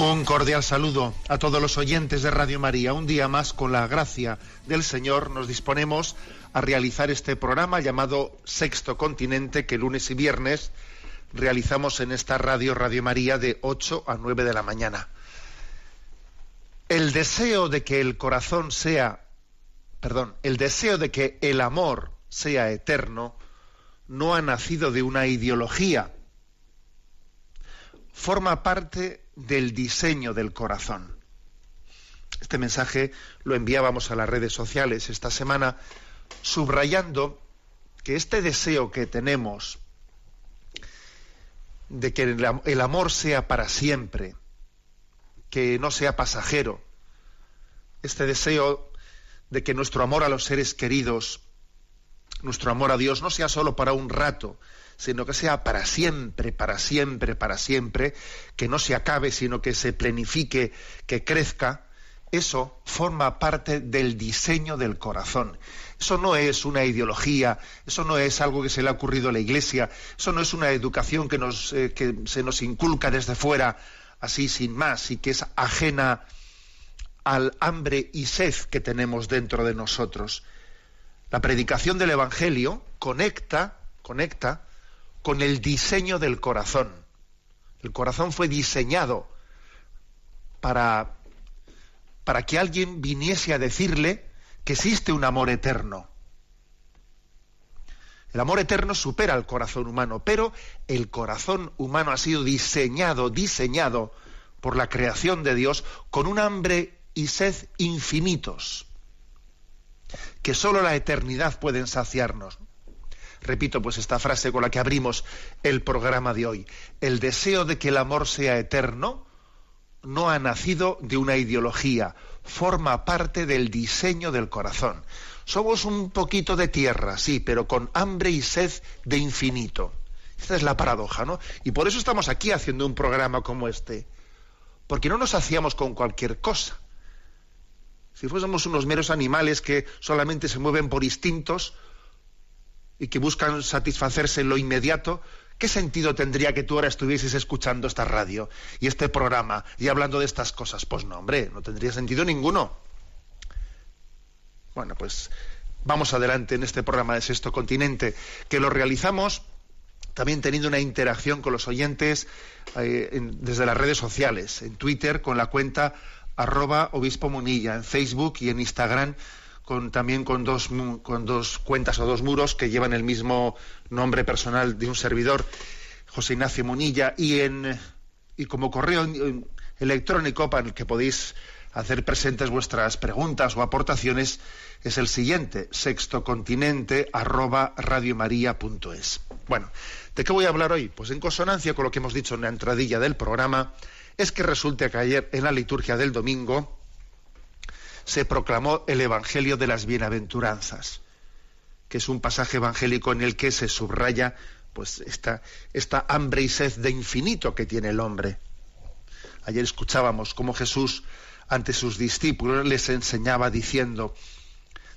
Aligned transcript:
Un 0.00 0.24
cordial 0.24 0.62
saludo 0.62 1.12
a 1.28 1.38
todos 1.38 1.60
los 1.60 1.76
oyentes 1.76 2.22
de 2.22 2.30
Radio 2.30 2.60
María. 2.60 2.92
Un 2.92 3.08
día 3.08 3.26
más, 3.26 3.52
con 3.52 3.72
la 3.72 3.88
gracia 3.88 4.38
del 4.68 4.84
Señor, 4.84 5.32
nos 5.32 5.48
disponemos 5.48 6.14
a 6.52 6.60
realizar 6.60 7.10
este 7.10 7.34
programa 7.34 7.80
llamado 7.80 8.38
Sexto 8.44 8.96
Continente, 8.96 9.66
que 9.66 9.76
lunes 9.76 10.08
y 10.12 10.14
viernes 10.14 10.70
realizamos 11.32 11.98
en 11.98 12.12
esta 12.12 12.38
radio, 12.38 12.76
Radio 12.76 13.02
María, 13.02 13.38
de 13.38 13.58
8 13.60 14.04
a 14.06 14.14
9 14.14 14.44
de 14.44 14.52
la 14.54 14.62
mañana. 14.62 15.08
El 16.88 17.12
deseo 17.12 17.68
de 17.68 17.82
que 17.82 18.00
el 18.00 18.16
corazón 18.16 18.70
sea, 18.70 19.24
perdón, 19.98 20.36
el 20.44 20.58
deseo 20.58 20.98
de 20.98 21.10
que 21.10 21.38
el 21.40 21.60
amor 21.60 22.12
sea 22.28 22.70
eterno 22.70 23.34
no 24.06 24.36
ha 24.36 24.42
nacido 24.42 24.92
de 24.92 25.02
una 25.02 25.26
ideología, 25.26 26.12
forma 28.12 28.62
parte 28.62 29.27
del 29.38 29.72
diseño 29.72 30.34
del 30.34 30.52
corazón. 30.52 31.16
Este 32.40 32.58
mensaje 32.58 33.12
lo 33.44 33.54
enviábamos 33.54 34.10
a 34.10 34.16
las 34.16 34.28
redes 34.28 34.52
sociales 34.52 35.10
esta 35.10 35.30
semana, 35.30 35.76
subrayando 36.42 37.40
que 38.02 38.16
este 38.16 38.42
deseo 38.42 38.90
que 38.90 39.06
tenemos 39.06 39.78
de 41.88 42.12
que 42.12 42.22
el 42.24 42.44
am- 42.44 42.60
el 42.64 42.80
amor 42.80 43.10
sea 43.12 43.48
para 43.48 43.68
siempre, 43.68 44.34
que 45.50 45.78
no 45.78 45.90
sea 45.90 46.16
pasajero, 46.16 46.82
este 48.02 48.26
deseo 48.26 48.92
de 49.50 49.62
que 49.62 49.72
nuestro 49.74 50.02
amor 50.02 50.22
a 50.24 50.28
los 50.28 50.44
seres 50.44 50.74
queridos, 50.74 51.40
nuestro 52.42 52.70
amor 52.70 52.92
a 52.92 52.96
Dios 52.96 53.22
no 53.22 53.30
sea 53.30 53.48
solo 53.48 53.76
para 53.76 53.92
un 53.92 54.08
rato, 54.08 54.58
sino 54.96 55.24
que 55.26 55.34
sea 55.34 55.64
para 55.64 55.86
siempre, 55.86 56.52
para 56.52 56.78
siempre, 56.78 57.36
para 57.36 57.56
siempre, 57.56 58.14
que 58.56 58.68
no 58.68 58.78
se 58.78 58.94
acabe, 58.94 59.30
sino 59.30 59.62
que 59.62 59.74
se 59.74 59.92
plenifique, 59.92 60.72
que 61.06 61.24
crezca, 61.24 61.86
eso 62.30 62.80
forma 62.84 63.38
parte 63.38 63.80
del 63.80 64.18
diseño 64.18 64.76
del 64.76 64.98
corazón. 64.98 65.56
Eso 65.98 66.18
no 66.18 66.36
es 66.36 66.64
una 66.64 66.84
ideología, 66.84 67.58
eso 67.86 68.04
no 68.04 68.18
es 68.18 68.40
algo 68.40 68.62
que 68.62 68.68
se 68.68 68.82
le 68.82 68.88
ha 68.88 68.92
ocurrido 68.92 69.30
a 69.30 69.32
la 69.32 69.38
Iglesia, 69.38 69.88
eso 70.18 70.32
no 70.32 70.40
es 70.40 70.52
una 70.52 70.70
educación 70.70 71.28
que, 71.28 71.38
eh, 71.72 71.92
que 71.94 72.14
se 72.26 72.42
nos 72.42 72.60
inculca 72.62 73.10
desde 73.10 73.34
fuera, 73.34 73.78
así 74.20 74.48
sin 74.48 74.76
más, 74.76 75.10
y 75.10 75.16
que 75.16 75.30
es 75.30 75.44
ajena 75.56 76.26
al 77.24 77.56
hambre 77.60 78.10
y 78.12 78.26
sed 78.26 78.54
que 78.70 78.80
tenemos 78.80 79.28
dentro 79.28 79.64
de 79.64 79.74
nosotros. 79.74 80.42
La 81.30 81.40
predicación 81.40 81.98
del 81.98 82.10
Evangelio 82.10 82.82
conecta, 82.98 83.78
conecta 84.02 84.66
con 85.22 85.42
el 85.42 85.60
diseño 85.60 86.18
del 86.18 86.40
corazón. 86.40 86.90
El 87.82 87.92
corazón 87.92 88.32
fue 88.32 88.48
diseñado 88.48 89.28
para, 90.60 91.16
para 92.24 92.44
que 92.46 92.58
alguien 92.58 93.02
viniese 93.02 93.52
a 93.52 93.58
decirle 93.58 94.24
que 94.64 94.72
existe 94.72 95.12
un 95.12 95.24
amor 95.24 95.50
eterno. 95.50 96.08
El 98.32 98.40
amor 98.40 98.58
eterno 98.58 98.94
supera 98.94 99.34
al 99.34 99.46
corazón 99.46 99.86
humano, 99.86 100.22
pero 100.24 100.52
el 100.86 101.08
corazón 101.08 101.72
humano 101.76 102.10
ha 102.10 102.16
sido 102.16 102.44
diseñado, 102.44 103.30
diseñado 103.30 104.12
por 104.60 104.76
la 104.76 104.88
creación 104.88 105.42
de 105.44 105.54
Dios 105.54 105.84
con 106.10 106.26
un 106.26 106.38
hambre 106.38 106.98
y 107.14 107.28
sed 107.28 107.54
infinitos, 107.78 108.86
que 110.42 110.54
sólo 110.54 110.82
la 110.82 110.94
eternidad 110.94 111.58
pueden 111.58 111.86
saciarnos. 111.86 112.58
Repito 113.40 113.80
pues 113.82 113.98
esta 113.98 114.18
frase 114.18 114.52
con 114.52 114.62
la 114.62 114.70
que 114.70 114.78
abrimos 114.78 115.24
el 115.62 115.82
programa 115.82 116.34
de 116.34 116.46
hoy. 116.46 116.66
El 117.00 117.20
deseo 117.20 117.64
de 117.64 117.78
que 117.78 117.88
el 117.88 117.96
amor 117.96 118.26
sea 118.26 118.58
eterno 118.58 119.26
no 120.02 120.30
ha 120.30 120.38
nacido 120.38 120.98
de 121.00 121.16
una 121.16 121.36
ideología, 121.36 122.14
forma 122.44 123.04
parte 123.04 123.46
del 123.46 123.70
diseño 123.70 124.32
del 124.32 124.48
corazón. 124.48 125.04
Somos 125.44 125.84
un 125.84 126.10
poquito 126.10 126.56
de 126.56 126.68
tierra, 126.68 127.16
sí, 127.18 127.40
pero 127.40 127.66
con 127.66 127.90
hambre 127.94 128.30
y 128.30 128.42
sed 128.42 128.70
de 129.04 129.18
infinito. 129.18 129.92
Esta 130.38 130.56
es 130.56 130.62
la 130.62 130.76
paradoja, 130.76 131.24
¿no? 131.24 131.40
Y 131.64 131.72
por 131.72 131.88
eso 131.88 131.98
estamos 131.98 132.28
aquí 132.28 132.52
haciendo 132.52 132.86
un 132.86 132.94
programa 132.94 133.40
como 133.42 133.66
este. 133.68 134.06
Porque 134.86 135.08
no 135.08 135.18
nos 135.18 135.34
hacíamos 135.34 135.74
con 135.74 135.94
cualquier 135.94 136.40
cosa. 136.40 136.78
Si 138.18 138.26
fuésemos 138.26 138.66
unos 138.66 138.84
meros 138.84 139.10
animales 139.10 139.60
que 139.60 139.86
solamente 140.00 140.48
se 140.48 140.58
mueven 140.58 140.88
por 140.88 141.04
instintos 141.04 141.74
y 142.98 143.06
que 143.06 143.20
buscan 143.20 143.62
satisfacerse 143.62 144.40
en 144.40 144.48
lo 144.48 144.58
inmediato, 144.58 145.22
¿qué 145.56 145.68
sentido 145.68 146.16
tendría 146.16 146.52
que 146.52 146.64
tú 146.64 146.74
ahora 146.74 146.88
estuvieses 146.88 147.34
escuchando 147.34 147.86
esta 147.86 148.04
radio 148.04 148.50
y 148.80 148.88
este 148.88 149.08
programa 149.08 149.64
y 149.78 149.86
hablando 149.86 150.18
de 150.18 150.24
estas 150.24 150.50
cosas? 150.50 150.84
Pues 150.84 151.04
no, 151.04 151.16
hombre, 151.16 151.48
no 151.54 151.62
tendría 151.62 151.92
sentido 151.92 152.24
ninguno. 152.24 152.76
Bueno, 154.74 154.96
pues 154.96 155.30
vamos 155.84 156.12
adelante 156.12 156.56
en 156.56 156.64
este 156.64 156.82
programa 156.82 157.14
de 157.14 157.20
Sexto 157.20 157.52
Continente, 157.52 158.16
que 158.48 158.58
lo 158.58 158.68
realizamos 158.68 159.42
también 160.18 160.40
teniendo 160.40 160.66
una 160.66 160.80
interacción 160.80 161.40
con 161.40 161.52
los 161.52 161.68
oyentes 161.68 162.26
eh, 162.74 163.08
desde 163.12 163.64
las 163.64 163.76
redes 163.76 163.98
sociales, 163.98 164.62
en 164.62 164.74
Twitter 164.74 165.22
con 165.22 165.36
la 165.36 165.46
cuenta 165.46 165.94
arroba 166.38 166.88
obispo 166.92 167.28
munilla, 167.28 167.74
en 167.74 167.84
Facebook 167.84 168.38
y 168.40 168.48
en 168.48 168.60
Instagram 168.60 169.14
con, 169.68 169.90
también 169.90 170.24
con 170.24 170.44
dos, 170.44 170.70
con 171.02 171.26
dos 171.26 171.58
cuentas 171.58 171.98
o 171.98 172.06
dos 172.06 172.22
muros 172.22 172.54
que 172.54 172.70
llevan 172.70 172.94
el 172.94 173.02
mismo 173.02 173.54
nombre 173.90 174.24
personal 174.24 174.78
de 174.78 174.86
un 174.88 174.94
servidor, 174.94 175.44
José 176.06 176.32
Ignacio 176.32 176.64
Munilla, 176.64 177.12
y, 177.18 177.40
en, 177.40 177.78
y 178.38 178.46
como 178.46 178.70
correo 178.70 179.06
electrónico 179.78 180.48
para 180.48 180.68
el 180.68 180.72
que 180.72 180.86
podéis 180.86 181.34
hacer 181.74 182.02
presentes 182.02 182.48
vuestras 182.48 182.96
preguntas 182.96 183.56
o 183.56 183.62
aportaciones 183.62 184.40
es 184.82 184.96
el 184.96 185.06
siguiente, 185.06 185.68
sextocontinente 185.70 187.10
arroba 187.12 187.74
radiomaria.es. 187.76 189.20
Bueno, 189.48 189.70
¿de 190.14 190.24
qué 190.24 190.32
voy 190.32 190.46
a 190.46 190.48
hablar 190.48 190.72
hoy? 190.72 190.88
Pues 190.88 191.10
en 191.10 191.20
consonancia 191.20 191.74
con 191.74 191.84
lo 191.84 191.90
que 191.90 191.98
hemos 191.98 192.14
dicho 192.14 192.36
en 192.36 192.40
la 192.40 192.48
entradilla 192.48 192.98
del 192.98 193.16
programa, 193.16 193.74
es 194.18 194.32
que 194.32 194.42
resulta 194.42 194.90
que 194.90 194.98
ayer 194.98 195.28
en 195.32 195.44
la 195.44 195.52
liturgia 195.52 195.96
del 195.96 196.12
domingo 196.12 196.76
se 198.04 198.24
proclamó 198.24 198.84
el 198.88 199.00
Evangelio 199.00 199.56
de 199.56 199.68
las 199.68 199.86
Bienaventuranzas, 199.86 201.00
que 201.88 201.98
es 201.98 202.08
un 202.08 202.20
pasaje 202.20 202.56
evangélico 202.56 203.12
en 203.12 203.22
el 203.22 203.36
que 203.36 203.52
se 203.52 203.68
subraya 203.68 204.34
pues 204.72 205.00
esta, 205.00 205.42
esta 205.72 206.04
hambre 206.08 206.42
y 206.42 206.48
sed 206.48 206.76
de 206.76 206.90
infinito 206.90 207.54
que 207.54 207.64
tiene 207.64 207.90
el 207.90 208.00
hombre. 208.00 208.38
Ayer 209.44 209.62
escuchábamos 209.62 210.34
cómo 210.34 210.52
Jesús 210.52 211.04
ante 211.48 211.72
sus 211.72 211.96
discípulos 211.96 212.66
les 212.66 212.88
enseñaba 212.88 213.50
diciendo, 213.50 214.14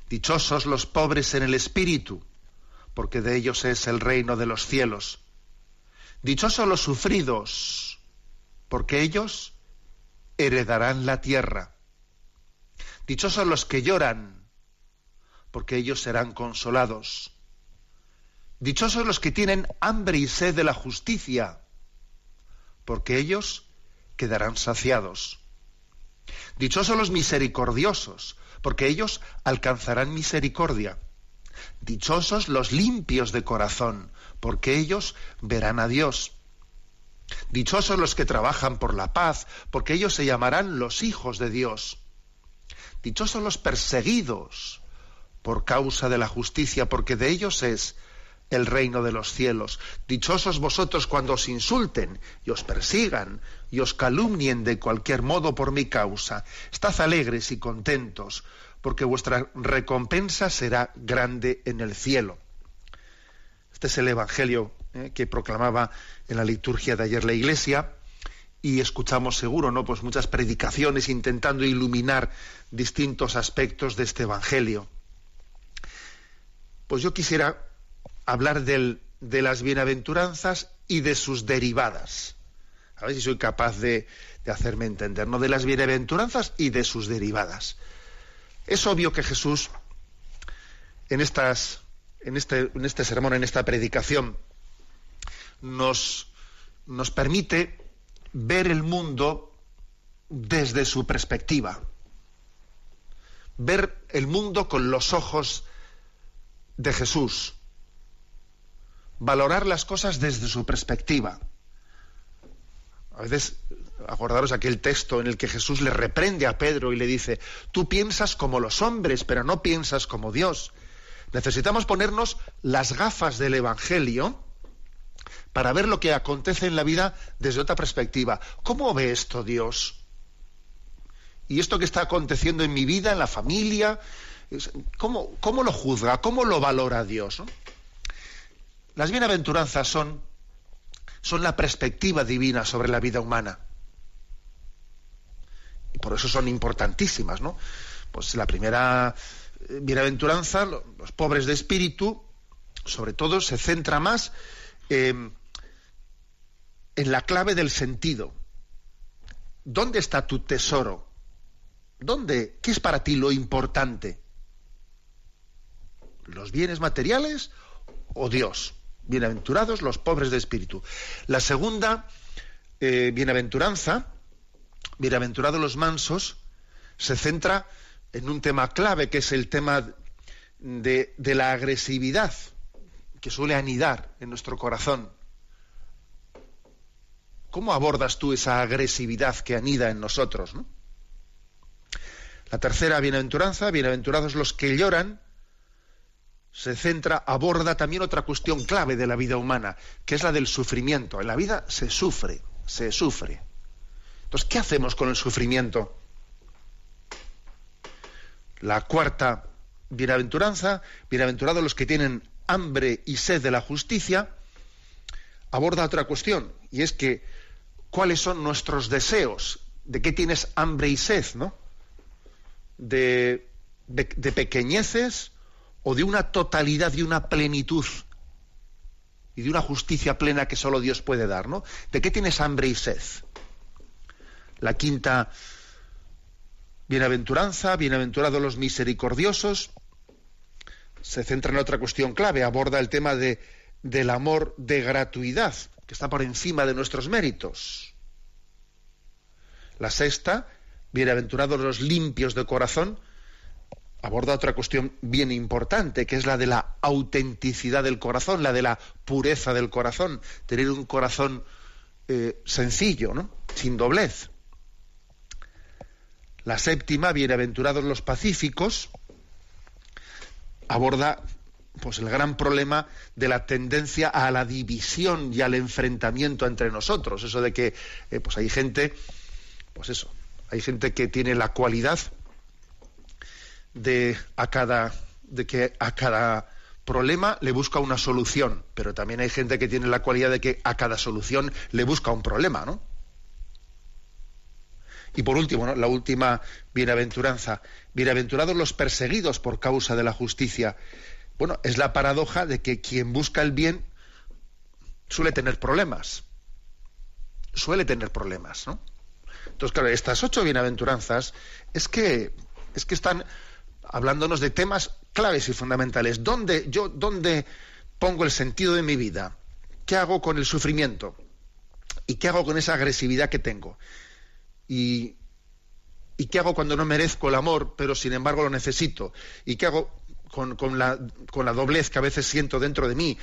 Dichosos 0.10 0.66
los 0.66 0.86
pobres 0.86 1.34
en 1.36 1.44
el 1.44 1.54
espíritu, 1.54 2.24
porque 2.94 3.22
de 3.22 3.38
ellos 3.38 3.66
es 3.66 3.88
el 3.88 4.00
reino 4.00 4.36
de 4.36 4.46
los 4.46 4.66
cielos. 4.66 5.20
Dichosos 6.22 6.68
los 6.68 6.82
sufridos, 6.82 7.91
porque 8.72 9.02
ellos 9.02 9.54
heredarán 10.38 11.06
la 11.06 11.20
tierra. 11.20 11.76
Dichosos 13.06 13.46
los 13.46 13.66
que 13.66 13.82
lloran, 13.82 14.50
porque 15.52 15.76
ellos 15.76 16.02
serán 16.02 16.32
consolados. 16.32 17.34
Dichosos 18.62 19.06
los 19.06 19.20
que 19.20 19.34
tienen 19.34 19.68
hambre 19.82 20.20
y 20.20 20.28
sed 20.30 20.56
de 20.56 20.64
la 20.64 20.74
justicia, 20.74 21.60
porque 22.86 23.18
ellos 23.18 23.68
quedarán 24.16 24.56
saciados. 24.56 25.42
Dichosos 26.58 26.96
los 26.96 27.12
misericordiosos, 27.12 28.38
porque 28.62 28.88
ellos 28.88 29.20
alcanzarán 29.44 30.14
misericordia. 30.14 30.98
Dichosos 31.82 32.48
los 32.48 32.72
limpios 32.72 33.34
de 33.34 33.44
corazón, 33.44 34.14
porque 34.40 34.78
ellos 34.78 35.16
verán 35.42 35.82
a 35.82 35.90
Dios. 35.90 36.38
Dichosos 37.50 38.00
los 38.00 38.16
que 38.16 38.26
trabajan 38.26 38.78
por 38.78 38.94
la 38.94 39.14
paz, 39.14 39.48
porque 39.70 39.94
ellos 39.94 40.14
se 40.14 40.26
llamarán 40.26 40.80
los 40.80 41.04
hijos 41.04 41.38
de 41.38 41.50
Dios. 41.50 42.00
Dichosos 43.04 43.42
los 43.42 43.58
perseguidos 43.58 44.82
por 45.42 45.66
causa 45.66 46.10
de 46.10 46.18
la 46.18 46.28
justicia, 46.28 46.88
porque 46.88 47.16
de 47.16 47.30
ellos 47.30 47.64
es 47.64 47.96
el 48.52 48.66
reino 48.66 49.02
de 49.02 49.12
los 49.12 49.32
cielos. 49.34 49.80
Dichosos 50.08 50.60
vosotros 50.60 51.08
cuando 51.08 51.34
os 51.34 51.50
insulten 51.50 52.20
y 52.46 52.52
os 52.52 52.64
persigan 52.64 53.42
y 53.72 53.80
os 53.80 53.94
calumnien 53.94 54.64
de 54.64 54.78
cualquier 54.78 55.24
modo 55.24 55.56
por 55.56 55.72
mi 55.72 55.86
causa. 55.86 56.44
Estad 56.72 57.00
alegres 57.02 57.52
y 57.52 57.58
contentos, 57.58 58.44
porque 58.82 59.06
vuestra 59.06 59.50
recompensa 59.56 60.50
será 60.50 60.92
grande 60.96 61.62
en 61.66 61.82
el 61.82 61.96
cielo. 61.96 62.38
Este 63.74 63.88
es 63.88 63.98
el 63.98 64.10
Evangelio 64.10 64.74
eh, 64.94 65.12
que 65.14 65.28
proclamaba 65.28 65.92
en 66.28 66.38
la 66.38 66.44
liturgia 66.44 66.96
de 66.96 67.04
ayer 67.04 67.24
la 67.24 67.34
Iglesia 67.34 67.94
y 68.62 68.80
escuchamos 68.80 69.38
seguro, 69.38 69.72
¿no? 69.72 69.86
Pues 69.86 70.04
muchas 70.04 70.28
predicaciones 70.28 71.10
intentando 71.10 71.66
iluminar 71.66 72.32
distintos 72.70 73.36
aspectos 73.36 73.96
de 73.96 74.04
este 74.04 74.24
Evangelio. 74.24 74.88
Pues 76.88 77.02
yo 77.02 77.14
quisiera 77.14 77.58
hablar 78.26 78.64
del, 78.64 79.02
de 79.20 79.42
las 79.42 79.62
bienaventuranzas 79.62 80.70
y 80.88 81.00
de 81.02 81.16
sus 81.16 81.46
derivadas. 81.46 82.36
A 82.98 83.06
ver 83.06 83.16
si 83.16 83.22
soy 83.22 83.38
capaz 83.38 83.80
de, 83.80 84.08
de 84.46 84.52
hacerme 84.52 84.86
entender, 84.86 85.28
¿no? 85.28 85.40
De 85.40 85.50
las 85.50 85.66
bienaventuranzas 85.66 86.54
y 86.58 86.70
de 86.70 86.84
sus 86.84 87.08
derivadas. 87.08 87.78
Es 88.68 88.86
obvio 88.86 89.12
que 89.12 89.24
Jesús, 89.24 89.72
en, 91.10 91.22
estas, 91.22 91.82
en, 92.20 92.38
este, 92.38 92.72
en 92.76 92.86
este 92.86 93.04
sermón, 93.06 93.34
en 93.34 93.44
esta 93.44 93.66
predicación, 93.66 94.38
nos, 95.62 96.28
nos 96.86 97.12
permite 97.12 97.78
ver 98.34 98.68
el 98.68 98.84
mundo 98.84 99.52
desde 100.30 100.86
su 100.86 101.06
perspectiva, 101.06 101.80
ver 103.58 104.06
el 104.10 104.28
mundo 104.28 104.68
con 104.70 104.92
los 104.92 105.14
ojos 105.14 105.66
de 106.78 106.94
Jesús, 106.94 107.54
valorar 109.20 109.68
las 109.68 109.86
cosas 109.86 110.20
desde 110.20 110.48
su 110.48 110.66
perspectiva. 110.66 111.40
A 113.14 113.24
veces, 113.24 113.58
acordaros 114.08 114.52
aquel 114.52 114.80
texto 114.80 115.20
en 115.20 115.28
el 115.28 115.38
que 115.38 115.48
Jesús 115.48 115.82
le 115.82 115.92
reprende 115.92 116.48
a 116.48 116.58
Pedro 116.58 116.94
y 116.94 116.96
le 116.96 117.06
dice, 117.06 117.40
tú 117.72 117.88
piensas 117.88 118.36
como 118.36 118.60
los 118.60 118.82
hombres, 118.82 119.24
pero 119.26 119.44
no 119.44 119.62
piensas 119.62 120.08
como 120.08 120.32
Dios. 120.32 120.74
Necesitamos 121.34 121.86
ponernos 121.86 122.38
las 122.62 122.94
gafas 122.94 123.38
del 123.38 123.54
Evangelio 123.54 124.44
para 125.54 125.74
ver 125.74 125.88
lo 125.88 126.00
que 126.00 126.14
acontece 126.14 126.68
en 126.68 126.76
la 126.76 126.84
vida 126.84 127.16
desde 127.40 127.62
otra 127.62 127.76
perspectiva. 127.76 128.40
¿Cómo 128.64 128.94
ve 128.94 129.12
esto 129.12 129.44
Dios? 129.44 130.02
Y 131.48 131.60
esto 131.60 131.80
que 131.80 131.86
está 131.86 132.02
aconteciendo 132.02 132.64
en 132.64 132.74
mi 132.74 132.86
vida, 132.86 133.12
en 133.12 133.20
la 133.20 133.28
familia, 133.28 134.00
¿cómo, 134.98 135.36
cómo 135.42 135.64
lo 135.64 135.74
juzga? 135.74 136.22
¿Cómo 136.22 136.46
lo 136.46 136.62
valora 136.62 137.04
Dios? 137.04 137.44
Las 138.96 139.12
bienaventuranzas 139.12 139.88
son, 139.88 140.22
son 141.22 141.44
la 141.44 141.56
perspectiva 141.56 142.24
divina 142.24 142.64
sobre 142.64 142.88
la 142.88 143.02
vida 143.02 143.20
humana. 143.20 143.60
Y 145.94 146.00
por 146.00 146.14
eso 146.14 146.30
son 146.30 146.48
importantísimas, 146.48 147.42
¿no? 147.42 147.58
Pues 148.14 148.36
la 148.36 148.48
primera 148.48 149.14
eh, 149.68 149.80
bienaventuranza, 149.82 150.66
los 150.66 151.12
pobres 151.12 151.46
de 151.46 151.54
espíritu, 151.54 152.24
sobre 152.86 153.12
todo 153.12 153.42
se 153.42 153.58
centra 153.58 154.00
más 154.00 154.32
en 157.02 157.12
la 157.12 157.22
clave 157.22 157.56
del 157.56 157.72
sentido. 157.72 158.32
¿Dónde 159.64 159.98
está 159.98 160.28
tu 160.28 160.40
tesoro? 160.46 161.10
¿Dónde? 162.00 162.60
¿Qué 162.62 162.70
es 162.70 162.80
para 162.80 163.04
ti 163.04 163.16
lo 163.16 163.32
importante? 163.32 164.22
¿Los 166.26 166.52
bienes 166.52 166.80
materiales 166.80 167.50
o 168.14 168.30
Dios? 168.30 168.76
Bienaventurados 169.02 169.82
los 169.82 169.98
pobres 169.98 170.30
de 170.30 170.38
espíritu. 170.38 170.84
La 171.26 171.40
segunda 171.40 172.08
eh, 172.80 173.10
bienaventuranza, 173.12 174.14
bienaventurados 175.00 175.60
los 175.60 175.78
mansos, 175.78 176.38
se 176.98 177.16
centra 177.16 177.68
en 178.14 178.30
un 178.30 178.42
tema 178.42 178.70
clave 178.70 179.10
que 179.10 179.18
es 179.18 179.32
el 179.32 179.48
tema 179.48 179.92
de, 180.60 181.16
de 181.18 181.36
la 181.36 181.52
agresividad 181.52 182.32
que 183.20 183.32
suele 183.32 183.56
anidar 183.56 184.16
en 184.20 184.30
nuestro 184.30 184.56
corazón. 184.56 185.10
¿Cómo 187.52 187.74
abordas 187.74 188.18
tú 188.18 188.32
esa 188.32 188.62
agresividad 188.62 189.36
que 189.36 189.58
anida 189.58 189.90
en 189.90 190.00
nosotros? 190.00 190.54
La 192.50 192.60
tercera 192.60 193.00
bienaventuranza, 193.02 193.70
bienaventurados 193.72 194.36
los 194.36 194.54
que 194.54 194.78
lloran, 194.78 195.20
se 196.54 196.78
centra, 196.78 197.18
aborda 197.18 197.76
también 197.76 198.04
otra 198.04 198.22
cuestión 198.22 198.64
clave 198.64 198.96
de 198.96 199.06
la 199.06 199.18
vida 199.18 199.36
humana, 199.36 199.76
que 200.06 200.16
es 200.16 200.24
la 200.24 200.32
del 200.32 200.48
sufrimiento. 200.48 201.20
En 201.20 201.28
la 201.28 201.36
vida 201.36 201.66
se 201.68 201.90
sufre, 201.90 202.42
se 202.66 202.94
sufre. 202.94 203.42
Entonces, 204.24 204.48
¿qué 204.50 204.60
hacemos 204.60 204.96
con 204.96 205.10
el 205.10 205.18
sufrimiento? 205.18 205.98
La 208.62 208.80
cuarta 208.82 209.44
bienaventuranza, 209.90 210.82
bienaventurados 211.10 211.62
los 211.62 211.76
que 211.76 211.86
tienen 211.86 212.30
hambre 212.48 213.02
y 213.06 213.18
sed 213.18 213.42
de 213.42 213.52
la 213.52 213.60
justicia, 213.60 214.30
aborda 215.52 215.84
otra 215.84 216.06
cuestión, 216.06 216.54
y 216.70 216.82
es 216.82 216.94
que 216.94 217.41
cuáles 217.92 218.22
son 218.22 218.44
nuestros 218.44 218.90
deseos, 218.90 219.60
de 219.86 220.02
qué 220.02 220.12
tienes 220.12 220.48
hambre 220.56 220.90
y 220.90 220.98
sed, 220.98 221.26
¿no? 221.36 221.54
De, 222.78 223.48
de, 223.88 224.10
de 224.16 224.32
pequeñeces 224.32 225.32
o 225.84 225.94
de 225.94 226.04
una 226.04 226.32
totalidad 226.32 226.94
y 226.94 227.04
una 227.04 227.30
plenitud 227.30 227.86
y 229.36 229.44
de 229.44 229.50
una 229.50 229.62
justicia 229.62 230.18
plena 230.18 230.48
que 230.48 230.56
solo 230.56 230.80
Dios 230.80 231.02
puede 231.02 231.28
dar, 231.28 231.48
¿no? 231.48 231.64
¿De 231.92 232.02
qué 232.02 232.10
tienes 232.10 232.42
hambre 232.42 232.68
y 232.68 232.76
sed? 232.76 233.02
La 234.60 234.74
quinta 234.76 235.32
bienaventuranza, 236.88 237.76
bienaventurados 237.76 238.42
los 238.42 238.58
misericordiosos, 238.58 239.72
se 241.02 241.24
centra 241.24 241.52
en 241.52 241.58
otra 241.58 241.80
cuestión 241.80 242.14
clave, 242.14 242.44
aborda 242.44 242.80
el 242.80 242.90
tema 242.90 243.16
de, 243.16 243.40
del 243.82 244.10
amor 244.10 244.54
de 244.58 244.82
gratuidad, 244.82 245.56
que 245.92 245.96
está 245.96 246.10
por 246.10 246.22
encima 246.22 246.66
de 246.66 246.74
nuestros 246.74 247.10
méritos. 247.10 247.94
La 249.78 249.92
sexta, 249.92 250.48
bienaventurados 250.94 251.60
los 251.60 251.82
limpios 251.82 252.34
de 252.34 252.46
corazón, 252.46 252.98
aborda 254.02 254.36
otra 254.36 254.56
cuestión 254.56 254.96
bien 255.02 255.34
importante, 255.34 256.06
que 256.06 256.16
es 256.16 256.26
la 256.26 256.38
de 256.38 256.48
la 256.48 256.78
autenticidad 256.80 257.84
del 257.84 258.00
corazón, 258.00 258.42
la 258.42 258.54
de 258.54 258.62
la 258.62 258.80
pureza 259.04 259.54
del 259.54 259.70
corazón, 259.70 260.22
tener 260.46 260.72
un 260.72 260.86
corazón 260.86 261.44
eh, 262.08 262.42
sencillo, 262.46 263.12
sin 263.54 263.76
doblez. 263.76 264.30
La 266.46 266.58
séptima, 266.58 267.12
bienaventurados 267.12 267.84
los 267.84 268.02
pacíficos, 268.02 268.92
aborda 270.70 271.22
pues 271.80 272.00
el 272.00 272.10
gran 272.10 272.36
problema 272.36 272.88
de 273.16 273.28
la 273.28 273.46
tendencia 273.46 274.10
a 274.10 274.30
la 274.32 274.46
división 274.46 275.34
y 275.34 275.42
al 275.42 275.54
enfrentamiento 275.54 276.46
entre 276.46 276.72
nosotros, 276.72 277.24
eso 277.24 277.42
de 277.42 277.54
que 277.54 277.74
eh, 278.10 278.20
pues 278.20 278.38
hay 278.38 278.50
gente, 278.50 278.94
pues 279.74 279.90
eso, 279.90 280.14
hay 280.50 280.62
gente 280.62 280.94
que 280.94 281.08
tiene 281.08 281.36
la 281.36 281.54
cualidad 281.54 282.00
de 283.74 284.18
a 284.36 284.48
cada 284.48 284.94
de 285.24 285.48
que 285.48 285.74
a 285.80 285.96
cada 285.96 286.50
problema 286.84 287.38
le 287.40 287.52
busca 287.52 287.80
una 287.80 287.98
solución, 287.98 288.66
pero 288.74 288.94
también 288.94 289.22
hay 289.22 289.30
gente 289.30 289.58
que 289.58 289.70
tiene 289.70 289.88
la 289.88 290.02
cualidad 290.02 290.30
de 290.30 290.42
que 290.42 290.60
a 290.66 290.76
cada 290.76 290.98
solución 290.98 291.54
le 291.72 291.86
busca 291.86 292.12
un 292.12 292.22
problema, 292.22 292.66
¿no? 292.66 292.82
Y 295.16 295.24
por 295.24 295.38
último, 295.38 295.74
la 295.76 295.88
última 295.88 296.42
bienaventuranza, 296.74 297.62
bienaventurados 297.94 298.56
los 298.56 298.72
perseguidos 298.74 299.40
por 299.40 299.60
causa 299.60 299.96
de 299.96 300.04
la 300.04 300.14
justicia. 300.14 300.78
Bueno, 301.42 301.60
es 301.64 301.80
la 301.80 301.92
paradoja 301.92 302.46
de 302.46 302.62
que 302.62 302.82
quien 302.82 303.14
busca 303.14 303.42
el 303.42 303.52
bien 303.52 303.84
suele 305.10 305.32
tener 305.32 305.60
problemas. 305.60 306.24
Suele 307.56 307.84
tener 307.84 308.12
problemas, 308.12 308.68
¿no? 308.68 308.80
Entonces, 309.48 309.74
claro, 309.74 309.90
estas 309.90 310.24
ocho 310.24 310.44
bienaventuranzas 310.44 311.34
es 311.74 311.88
que 311.88 312.36
es 312.76 312.86
que 312.86 312.94
están 312.94 313.26
hablándonos 313.82 314.40
de 314.40 314.52
temas 314.52 314.92
claves 315.14 315.50
y 315.50 315.54
fundamentales. 315.54 316.24
¿Dónde, 316.24 316.68
yo, 316.70 316.90
¿Dónde 316.90 317.48
pongo 317.98 318.24
el 318.24 318.30
sentido 318.30 318.76
de 318.76 318.84
mi 318.84 318.96
vida? 318.96 319.36
¿Qué 319.88 319.96
hago 319.96 320.22
con 320.22 320.38
el 320.38 320.46
sufrimiento? 320.46 321.16
¿Y 322.06 322.18
qué 322.18 322.28
hago 322.28 322.46
con 322.46 322.60
esa 322.60 322.76
agresividad 322.76 323.30
que 323.30 323.40
tengo? 323.40 323.80
¿Y, 324.68 325.16
¿Y 326.18 326.28
qué 326.28 326.38
hago 326.38 326.54
cuando 326.54 326.78
no 326.78 326.86
merezco 326.86 327.30
el 327.30 327.34
amor, 327.36 327.74
pero 327.76 327.96
sin 327.96 328.14
embargo 328.14 328.44
lo 328.44 328.52
necesito? 328.52 329.12
¿Y 329.44 329.56
qué 329.56 329.66
hago 329.66 330.01
con, 330.32 330.80
la, 330.80 330.98
doblez 331.54 331.90
que 331.90 332.00
a 332.00 332.02
veces 332.02 332.26
siento 332.26 332.60
dentro 332.60 332.88
de 332.88 332.96
mí, 332.96 333.18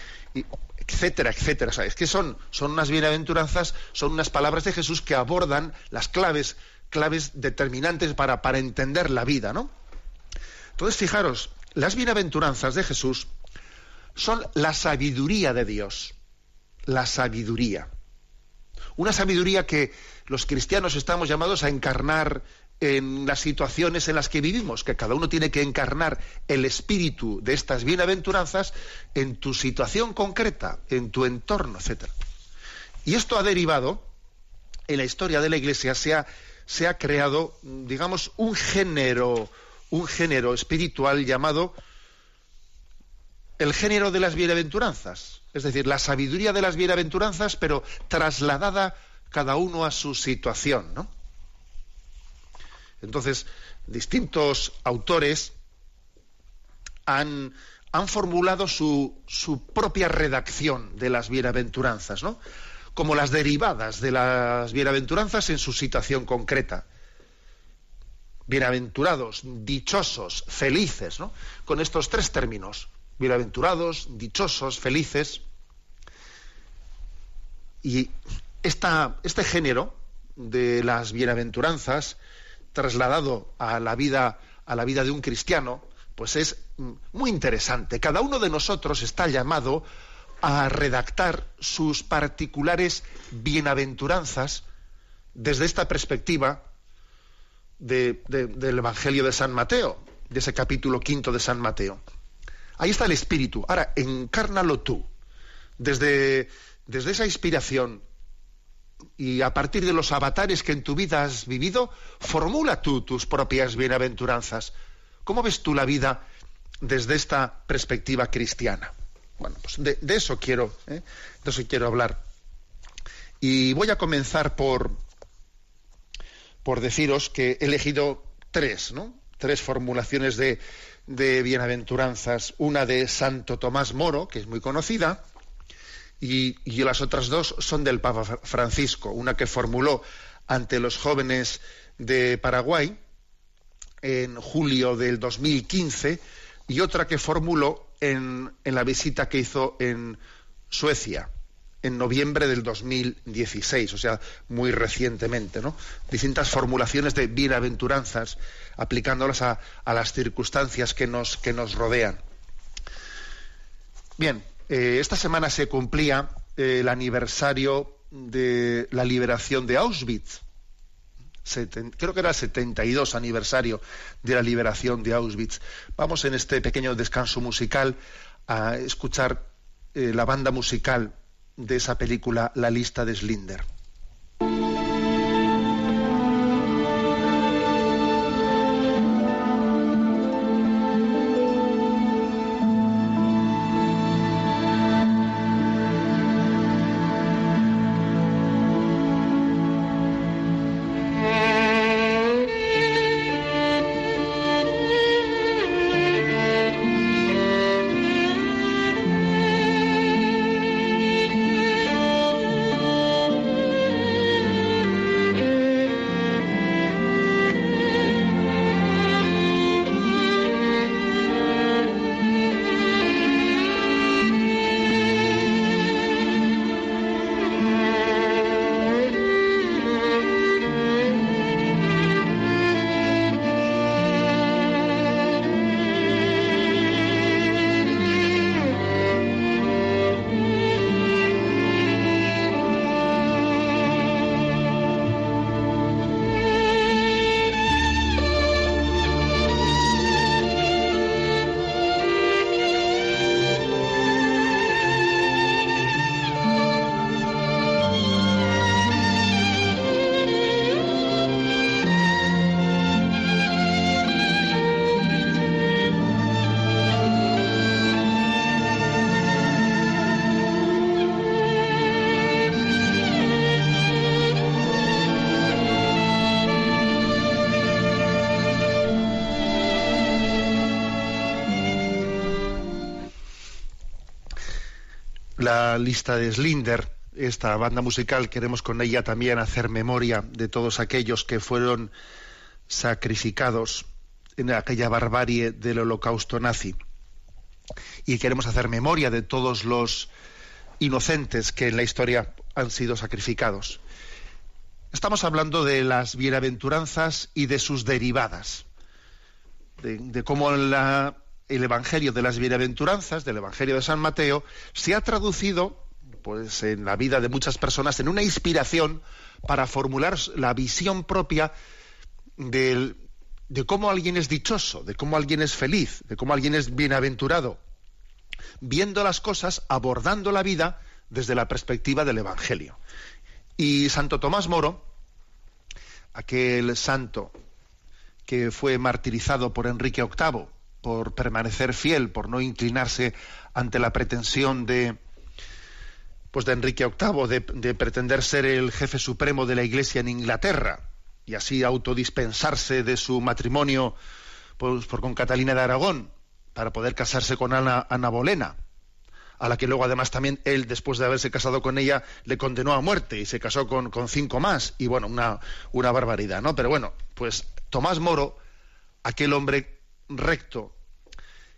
etcétera, 0.77 1.31
etcétera. 1.31 1.73
O 1.77 1.83
es 1.83 1.95
que 1.95 2.07
son, 2.07 2.37
son 2.51 2.73
unas 2.73 2.91
bienaventuranzas, 2.91 3.75
son 3.93 4.13
unas 4.13 4.31
palabras 4.31 4.65
de 4.65 4.73
Jesús 4.73 5.03
que 5.03 5.15
abordan 5.15 5.73
las 5.91 6.09
claves, 6.09 6.57
claves 6.91 7.33
determinantes 7.35 8.15
para, 8.15 8.43
para 8.43 8.59
entender 8.59 9.11
la 9.11 9.25
vida, 9.25 9.53
¿no? 9.53 9.71
Entonces, 10.71 10.97
fijaros, 10.97 11.51
las 11.75 11.97
bienaventuranzas 11.97 12.75
de 12.75 12.85
Jesús 12.85 13.27
son 14.15 14.45
la 14.55 14.75
sabiduría 14.75 15.53
de 15.53 15.65
Dios. 15.65 16.15
La 16.85 17.07
sabiduría. 17.07 17.89
Una 18.97 19.13
sabiduría 19.13 19.67
que 19.67 19.93
los 20.27 20.47
cristianos 20.47 20.95
estamos 20.97 21.29
llamados 21.29 21.63
a 21.63 21.69
encarnar 21.69 22.43
en 22.81 23.27
las 23.27 23.41
situaciones 23.41 24.09
en 24.09 24.15
las 24.15 24.29
que 24.29 24.41
vivimos, 24.41 24.85
que 24.85 24.97
cada 24.97 25.15
uno 25.15 25.29
tiene 25.29 25.51
que 25.51 25.63
encarnar 25.63 26.21
el 26.47 26.65
espíritu 26.65 27.41
de 27.43 27.55
estas 27.55 27.85
bienaventuranzas 27.85 28.73
en 29.15 29.37
tu 29.37 29.53
situación 29.55 30.15
concreta, 30.15 30.79
en 30.89 31.11
tu 31.11 31.25
entorno, 31.25 31.79
etc. 31.79 32.05
Y 33.05 33.15
esto 33.15 33.39
ha 33.39 33.43
derivado, 33.43 34.03
en 34.87 34.99
la 34.99 35.05
historia 35.05 35.41
de 35.41 35.49
la 35.49 35.57
Iglesia 35.57 35.95
se 35.95 36.15
ha, 36.15 36.27
se 36.67 36.87
ha 36.87 36.99
creado, 36.99 37.59
digamos, 37.63 38.33
un 38.37 38.55
género, 38.55 39.51
un 39.91 40.07
género 40.07 40.55
espiritual 40.55 41.25
llamado 41.25 41.75
el 43.59 43.75
género 43.75 44.13
de 44.13 44.21
las 44.21 44.37
bienaventuranzas, 44.37 45.43
es 45.53 45.65
decir, 45.65 45.89
la 45.89 45.99
sabiduría 45.99 46.53
de 46.53 46.63
las 46.63 46.77
bienaventuranzas, 46.77 47.57
pero 47.57 47.83
trasladada 48.07 48.97
cada 49.31 49.57
uno 49.57 49.85
a 49.85 49.91
su 49.91 50.15
situación, 50.15 50.95
¿no? 50.95 51.18
Entonces, 53.03 53.47
distintos 53.87 54.73
autores 54.85 55.53
han, 57.07 57.55
formulado 58.07 58.69
su, 58.69 59.23
propia 59.75 60.09
redacción 60.09 60.97
de 60.97 61.11
las 61.11 61.29
bienaventuranzas, 61.29 62.23
¿no? 62.23 62.39
como 62.95 63.15
las 63.15 63.31
derivadas 63.31 64.01
de 64.01 64.11
las 64.11 64.73
bienaventuranzas 64.73 65.51
en 65.51 65.59
su 65.59 65.73
situación 65.73 66.27
concreta. 66.27 66.87
Bienaventurados, 68.47 69.43
dichosos, 69.45 70.45
felices, 70.49 71.21
¿no? 71.21 71.33
con 71.65 71.81
estos 71.81 72.09
tres 72.09 72.33
términos. 72.33 72.89
Bienaventurados, 73.19 74.19
dichosos, 74.19 74.79
felices. 74.79 75.43
Y 77.83 78.11
este 78.63 79.45
género 79.45 79.95
de 80.37 80.83
las 80.85 81.13
bienaventuranzas 81.13 82.17
trasladado 82.79 83.53
a 83.59 83.81
la 83.81 83.97
vida 83.97 84.39
a 84.65 84.77
la 84.77 84.85
vida 84.85 85.03
de 85.03 85.11
un 85.11 85.21
cristiano, 85.21 85.83
pues 86.15 86.37
es 86.37 86.57
muy 87.13 87.31
interesante. 87.31 87.99
Cada 87.99 88.21
uno 88.21 88.39
de 88.39 88.51
nosotros 88.51 89.03
está 89.03 89.27
llamado 89.27 89.83
a 90.43 90.69
redactar 90.69 91.45
sus 91.59 92.05
particulares 92.05 93.03
bienaventuranzas 93.33 94.63
desde 95.35 95.65
esta 95.65 95.89
perspectiva 95.89 96.63
del 97.81 98.79
Evangelio 98.79 99.25
de 99.25 99.33
San 99.33 99.53
Mateo, 99.53 99.99
de 100.29 100.39
ese 100.39 100.55
capítulo 100.55 101.01
quinto 101.01 101.33
de 101.33 101.41
San 101.41 101.59
Mateo. 101.59 102.01
Ahí 102.77 102.91
está 102.91 103.07
el 103.07 103.13
espíritu. 103.13 103.65
Ahora, 103.67 103.93
encárnalo 103.97 104.81
tú. 104.81 105.05
Desde, 105.79 106.49
desde 106.87 107.13
esa 107.13 107.25
inspiración 107.25 108.03
y 109.17 109.43
a 109.43 109.53
partir 109.53 109.85
de 109.85 109.93
los 109.93 110.13
avatares 110.13 110.63
que 110.63 110.73
en 110.73 110.83
tu 110.83 110.95
vida 110.95 111.25
has 111.25 111.47
vivido, 111.47 111.91
formula 112.21 112.81
tú 112.83 113.03
tus 113.03 113.27
propias 113.27 113.77
bienaventuranzas. 113.77 114.73
¿Cómo 115.25 115.43
ves 115.43 115.63
tú 115.63 115.75
la 115.75 115.85
vida 115.85 116.27
desde 116.81 117.15
esta 117.15 117.65
perspectiva 117.67 118.31
cristiana? 118.31 118.93
Bueno, 119.39 119.57
pues 119.61 119.77
de, 119.79 119.99
eso 120.15 120.39
quiero, 120.39 120.73
¿eh? 120.87 121.03
de 121.45 121.51
eso 121.51 121.63
quiero 121.69 121.87
hablar. 121.87 122.23
Y 123.41 123.73
voy 123.75 123.91
a 123.91 123.99
comenzar 123.99 124.57
por, 124.57 124.91
por 126.63 126.81
deciros 126.81 127.31
que 127.31 127.59
he 127.61 127.65
elegido 127.65 128.25
tres, 128.51 128.93
¿no? 128.93 129.15
Tres 129.39 129.63
formulaciones 129.63 130.37
de, 130.37 130.59
de 131.07 131.43
bienaventuranzas. 131.43 132.55
Una 132.59 132.87
de 132.87 133.07
Santo 133.07 133.59
Tomás 133.59 133.95
Moro, 133.95 134.27
que 134.27 134.41
es 134.41 134.47
muy 134.49 134.61
conocida, 134.61 135.25
y, 136.21 136.57
las 136.83 137.01
otras 137.01 137.29
dos 137.29 137.55
son 137.59 137.85
del 137.85 138.01
Papa 138.01 138.25
Francisco, 138.43 139.11
una 139.11 139.37
que 139.37 139.47
formuló 139.47 140.03
ante 140.47 140.81
los 140.81 140.97
jóvenes 140.97 141.61
de 141.99 142.39
Paraguay 142.39 142.99
en 144.03 144.37
julio 144.37 144.97
del 144.97 145.19
2015 145.21 146.21
y 146.69 146.81
otra 146.81 147.07
que 147.07 147.19
formuló 147.19 147.89
en, 148.01 148.53
en 148.65 148.75
la 148.75 148.85
visita 148.85 149.29
que 149.29 149.39
hizo 149.39 149.77
en 149.81 150.19
Suecia 150.69 151.31
en 151.83 151.97
noviembre 151.97 152.49
del 152.49 152.63
2016, 152.63 153.93
o 153.93 153.99
sea, 153.99 154.21
muy 154.49 154.73
recientemente, 154.73 155.61
¿no? 155.61 155.77
Distintas 156.11 156.51
formulaciones 156.51 157.15
de 157.15 157.29
bienaventuranzas, 157.29 158.39
aplicándolas 158.77 159.43
a, 159.43 159.61
a 159.85 159.95
las 159.95 160.13
circunstancias 160.13 160.93
que 160.93 161.07
nos, 161.07 161.37
que 161.37 161.53
nos 161.53 161.75
rodean. 161.77 162.19
Bien, 164.17 164.43
eh, 164.69 164.99
esta 165.01 165.17
semana 165.17 165.51
se 165.51 165.69
cumplía 165.69 166.29
eh, 166.57 166.81
el 166.81 166.89
aniversario 166.89 167.97
de 168.11 168.89
la 168.91 169.05
liberación 169.05 169.67
de 169.67 169.77
Auschwitz. 169.77 170.43
creo 171.97 172.15
que 172.15 172.21
era 172.21 172.31
el 172.31 172.35
72 172.35 173.15
aniversario 173.15 173.81
de 174.23 174.35
la 174.35 174.43
liberación 174.43 175.03
de 175.03 175.15
Auschwitz. 175.15 175.61
Vamos 175.97 176.25
en 176.25 176.35
este 176.35 176.61
pequeño 176.61 176.95
descanso 176.95 177.41
musical 177.41 177.97
a 178.47 178.77
escuchar 178.77 179.47
eh, 179.95 180.13
la 180.15 180.25
banda 180.25 180.51
musical 180.51 181.15
de 181.57 181.77
esa 181.77 181.99
película 181.99 182.53
La 182.55 182.71
lista 182.71 183.05
de 183.05 183.15
Slinder. 183.15 183.78
La 285.49 285.79
lista 285.79 286.17
de 286.17 286.31
Slinder, 286.31 286.95
esta 287.17 287.57
banda 287.57 287.81
musical, 287.81 288.29
queremos 288.29 288.61
con 288.61 288.83
ella 288.83 289.03
también 289.03 289.39
hacer 289.39 289.71
memoria 289.71 290.23
de 290.31 290.47
todos 290.47 290.79
aquellos 290.79 291.25
que 291.25 291.41
fueron 291.41 291.91
sacrificados 292.67 293.87
en 294.37 294.51
aquella 294.51 294.91
barbarie 294.91 295.53
del 295.53 295.79
holocausto 295.79 296.39
nazi. 296.39 296.75
y 298.05 298.19
queremos 298.19 298.47
hacer 298.47 298.69
memoria 298.69 299.11
de 299.11 299.23
todos 299.23 299.65
los 299.65 300.11
inocentes 300.81 301.51
que 301.53 301.69
en 301.69 301.77
la 301.77 301.83
historia 301.83 302.35
han 302.55 302.71
sido 302.71 302.95
sacrificados. 302.97 303.81
Estamos 304.93 305.25
hablando 305.25 305.65
de 305.65 305.83
las 305.83 306.15
bienaventuranzas 306.15 307.31
y 307.33 307.47
de 307.47 307.59
sus 307.59 307.87
derivadas, 307.87 308.67
de, 309.83 310.23
cómo 310.25 310.51
el 311.49 311.65
Evangelio 311.65 312.13
de 312.13 312.23
las 312.23 312.39
bienaventuranzas, 312.39 313.25
del 313.25 313.39
Evangelio 313.39 313.75
de 313.75 313.83
San 313.83 313.99
Mateo, 313.99 314.45
se 314.75 314.95
ha 314.95 315.01
traducido 315.01 315.83
pues, 316.23 316.63
en 316.63 316.85
la 316.85 316.97
vida 316.97 317.21
de 317.21 317.29
muchas 317.29 317.59
personas 317.59 318.01
en 318.01 318.09
una 318.09 318.23
inspiración 318.23 319.03
para 319.47 319.67
formular 319.67 320.19
la 320.37 320.53
visión 320.53 321.05
propia 321.05 321.53
de 322.37 322.95
cómo 323.67 323.91
alguien 323.91 324.17
es 324.17 324.29
dichoso, 324.29 324.85
de 324.85 324.95
cómo 324.95 325.17
alguien 325.17 325.43
es 325.43 325.55
feliz, 325.55 326.03
de 326.07 326.17
cómo 326.17 326.35
alguien 326.35 326.55
es 326.55 326.75
bienaventurado, 326.75 327.59
viendo 328.61 329.03
las 329.03 329.21
cosas, 329.21 329.63
abordando 329.69 330.33
la 330.33 330.43
vida 330.43 330.81
desde 331.09 331.35
la 331.35 331.49
perspectiva 331.49 332.05
del 332.05 332.19
Evangelio. 332.19 332.79
Y 333.57 333.89
Santo 333.89 334.21
Tomás 334.21 334.49
Moro, 334.49 334.85
aquel 336.13 336.77
santo 336.77 337.33
que 338.27 338.51
fue 338.51 338.77
martirizado 338.77 339.55
por 339.55 339.67
Enrique 339.67 340.03
VIII 340.03 340.58
por 340.81 341.15
permanecer 341.15 341.75
fiel, 341.75 342.11
por 342.11 342.29
no 342.29 342.41
inclinarse 342.41 343.15
ante 343.55 343.79
la 343.79 343.93
pretensión 343.93 344.67
de 344.67 344.97
pues 346.31 346.45
de 346.45 346.53
Enrique 346.53 346.87
VIII 346.87 347.27
de, 347.27 347.41
de 347.41 347.75
pretender 347.75 348.23
ser 348.23 348.45
el 348.45 348.71
jefe 348.71 348.99
supremo 348.99 349.47
de 349.47 349.55
la 349.55 349.65
Iglesia 349.65 350.01
en 350.01 350.09
Inglaterra 350.09 350.91
y 351.25 351.35
así 351.35 351.63
autodispensarse 351.63 352.83
de 352.83 352.97
su 352.97 353.21
matrimonio 353.21 353.95
pues, 354.59 354.87
por 354.87 355.01
con 355.01 355.15
Catalina 355.15 355.55
de 355.55 355.61
Aragón 355.63 356.11
para 356.53 356.73
poder 356.73 356.95
casarse 356.95 357.37
con 357.37 357.53
Ana, 357.53 357.87
Ana 357.89 358.09
Bolena 358.09 358.57
a 359.39 359.49
la 359.49 359.57
que 359.57 359.67
luego 359.67 359.85
además 359.85 360.11
también 360.11 360.41
él, 360.45 360.67
después 360.67 360.99
de 360.99 361.07
haberse 361.07 361.31
casado 361.31 361.63
con 361.63 361.79
ella, 361.79 362.03
le 362.25 362.37
condenó 362.37 362.73
a 362.73 362.81
muerte 362.81 363.19
y 363.19 363.27
se 363.27 363.39
casó 363.39 363.69
con, 363.69 364.09
cinco 364.09 364.41
más. 364.41 364.75
Y 364.79 364.89
bueno, 364.89 365.07
una, 365.07 365.39
una 365.73 365.93
barbaridad, 365.93 366.43
¿no? 366.43 366.55
Pero 366.57 366.69
bueno, 366.69 366.93
pues 367.15 367.47
Tomás 367.71 368.01
Moro, 368.01 368.37
aquel 369.05 369.33
hombre 369.33 369.78
recto, 370.09 370.75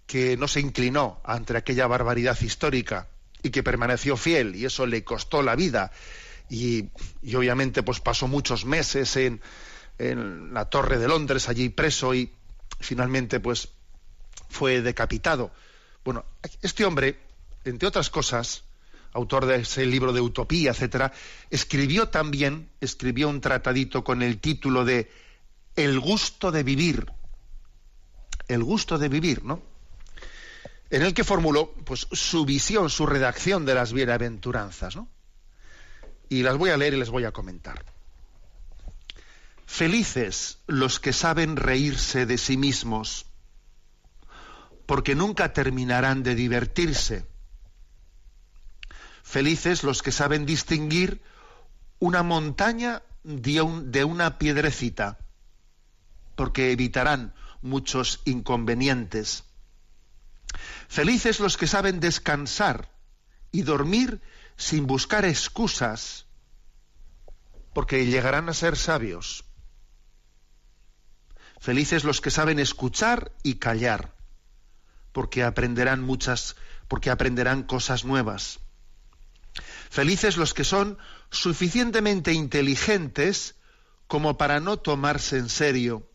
que 0.06 0.36
no 0.36 0.48
se 0.48 0.60
inclinó 0.60 1.20
ante 1.24 1.56
aquella 1.56 1.86
barbaridad 1.86 2.38
histórica 2.40 3.08
y 3.42 3.50
que 3.50 3.62
permaneció 3.62 4.16
fiel, 4.16 4.56
y 4.56 4.64
eso 4.64 4.86
le 4.86 5.04
costó 5.04 5.42
la 5.42 5.56
vida, 5.56 5.92
y, 6.48 6.90
y 7.22 7.34
obviamente 7.36 7.82
pues 7.82 8.00
pasó 8.00 8.28
muchos 8.28 8.64
meses 8.64 9.16
en, 9.16 9.40
en 9.98 10.52
la 10.52 10.64
Torre 10.66 10.98
de 10.98 11.08
Londres, 11.08 11.48
allí 11.48 11.68
preso, 11.68 12.14
y 12.14 12.32
finalmente 12.80 13.40
pues 13.40 13.68
fue 14.48 14.82
decapitado. 14.82 15.52
Bueno, 16.04 16.24
este 16.62 16.84
hombre 16.84 17.30
entre 17.64 17.88
otras 17.88 18.10
cosas, 18.10 18.64
autor 19.12 19.46
de 19.46 19.56
ese 19.56 19.84
libro 19.86 20.12
de 20.12 20.20
Utopía, 20.20 20.70
etcétera, 20.70 21.12
escribió 21.50 22.08
también, 22.08 22.70
escribió 22.80 23.28
un 23.28 23.40
tratadito 23.40 24.04
con 24.04 24.22
el 24.22 24.38
título 24.40 24.84
de 24.84 25.10
El 25.76 26.00
gusto 26.00 26.52
de 26.52 26.62
vivir. 26.62 27.06
El 28.52 28.64
gusto 28.64 28.98
de 28.98 29.08
vivir, 29.08 29.44
¿no? 29.44 29.62
En 30.90 31.02
el 31.02 31.14
que 31.14 31.24
formuló 31.24 31.72
pues 31.84 32.08
su 32.10 32.44
visión, 32.44 32.90
su 32.90 33.06
redacción 33.06 33.64
de 33.64 33.74
las 33.74 33.92
bienaventuranzas, 33.92 34.96
¿no? 34.96 35.08
Y 36.28 36.42
las 36.42 36.56
voy 36.56 36.70
a 36.70 36.76
leer 36.76 36.94
y 36.94 36.98
les 36.98 37.10
voy 37.10 37.24
a 37.24 37.32
comentar. 37.32 37.84
Felices 39.66 40.58
los 40.66 40.98
que 40.98 41.12
saben 41.12 41.56
reírse 41.56 42.26
de 42.26 42.38
sí 42.38 42.56
mismos, 42.56 43.26
porque 44.86 45.14
nunca 45.14 45.52
terminarán 45.52 46.22
de 46.22 46.34
divertirse 46.34 47.30
Felices 49.30 49.84
los 49.84 50.02
que 50.02 50.10
saben 50.10 50.44
distinguir 50.44 51.22
una 52.00 52.24
montaña 52.24 53.04
de, 53.22 54.02
una 54.02 54.38
piedrecita, 54.38 55.18
porque 56.34 56.72
evitarán 56.72 57.32
muchos 57.62 58.20
inconvenientes. 58.24 59.44
Felices 60.88 61.40
los 61.40 61.56
que 61.56 61.66
saben 61.66 62.00
descansar 62.00 62.90
y 63.52 63.62
dormir 63.62 64.20
sin 64.56 64.86
buscar 64.86 65.24
excusas, 65.24 66.26
porque 67.72 68.06
llegarán 68.06 68.48
a 68.48 68.54
ser 68.54 68.76
sabios. 68.76 69.44
Felices 71.60 72.04
los 72.04 72.20
que 72.20 72.30
saben 72.30 72.58
escuchar 72.58 73.32
y 73.42 73.54
callar, 73.54 74.14
porque 75.12 75.44
aprenderán 75.44 76.02
muchas, 76.02 76.56
porque 76.88 77.10
aprenderán 77.10 77.62
cosas 77.62 78.04
nuevas. 78.04 78.60
Felices 79.90 80.36
los 80.36 80.54
que 80.54 80.64
son 80.64 80.98
suficientemente 81.30 82.32
inteligentes 82.32 83.56
como 84.06 84.36
para 84.36 84.58
no 84.60 84.78
tomarse 84.78 85.38
en 85.38 85.48
serio, 85.48 86.09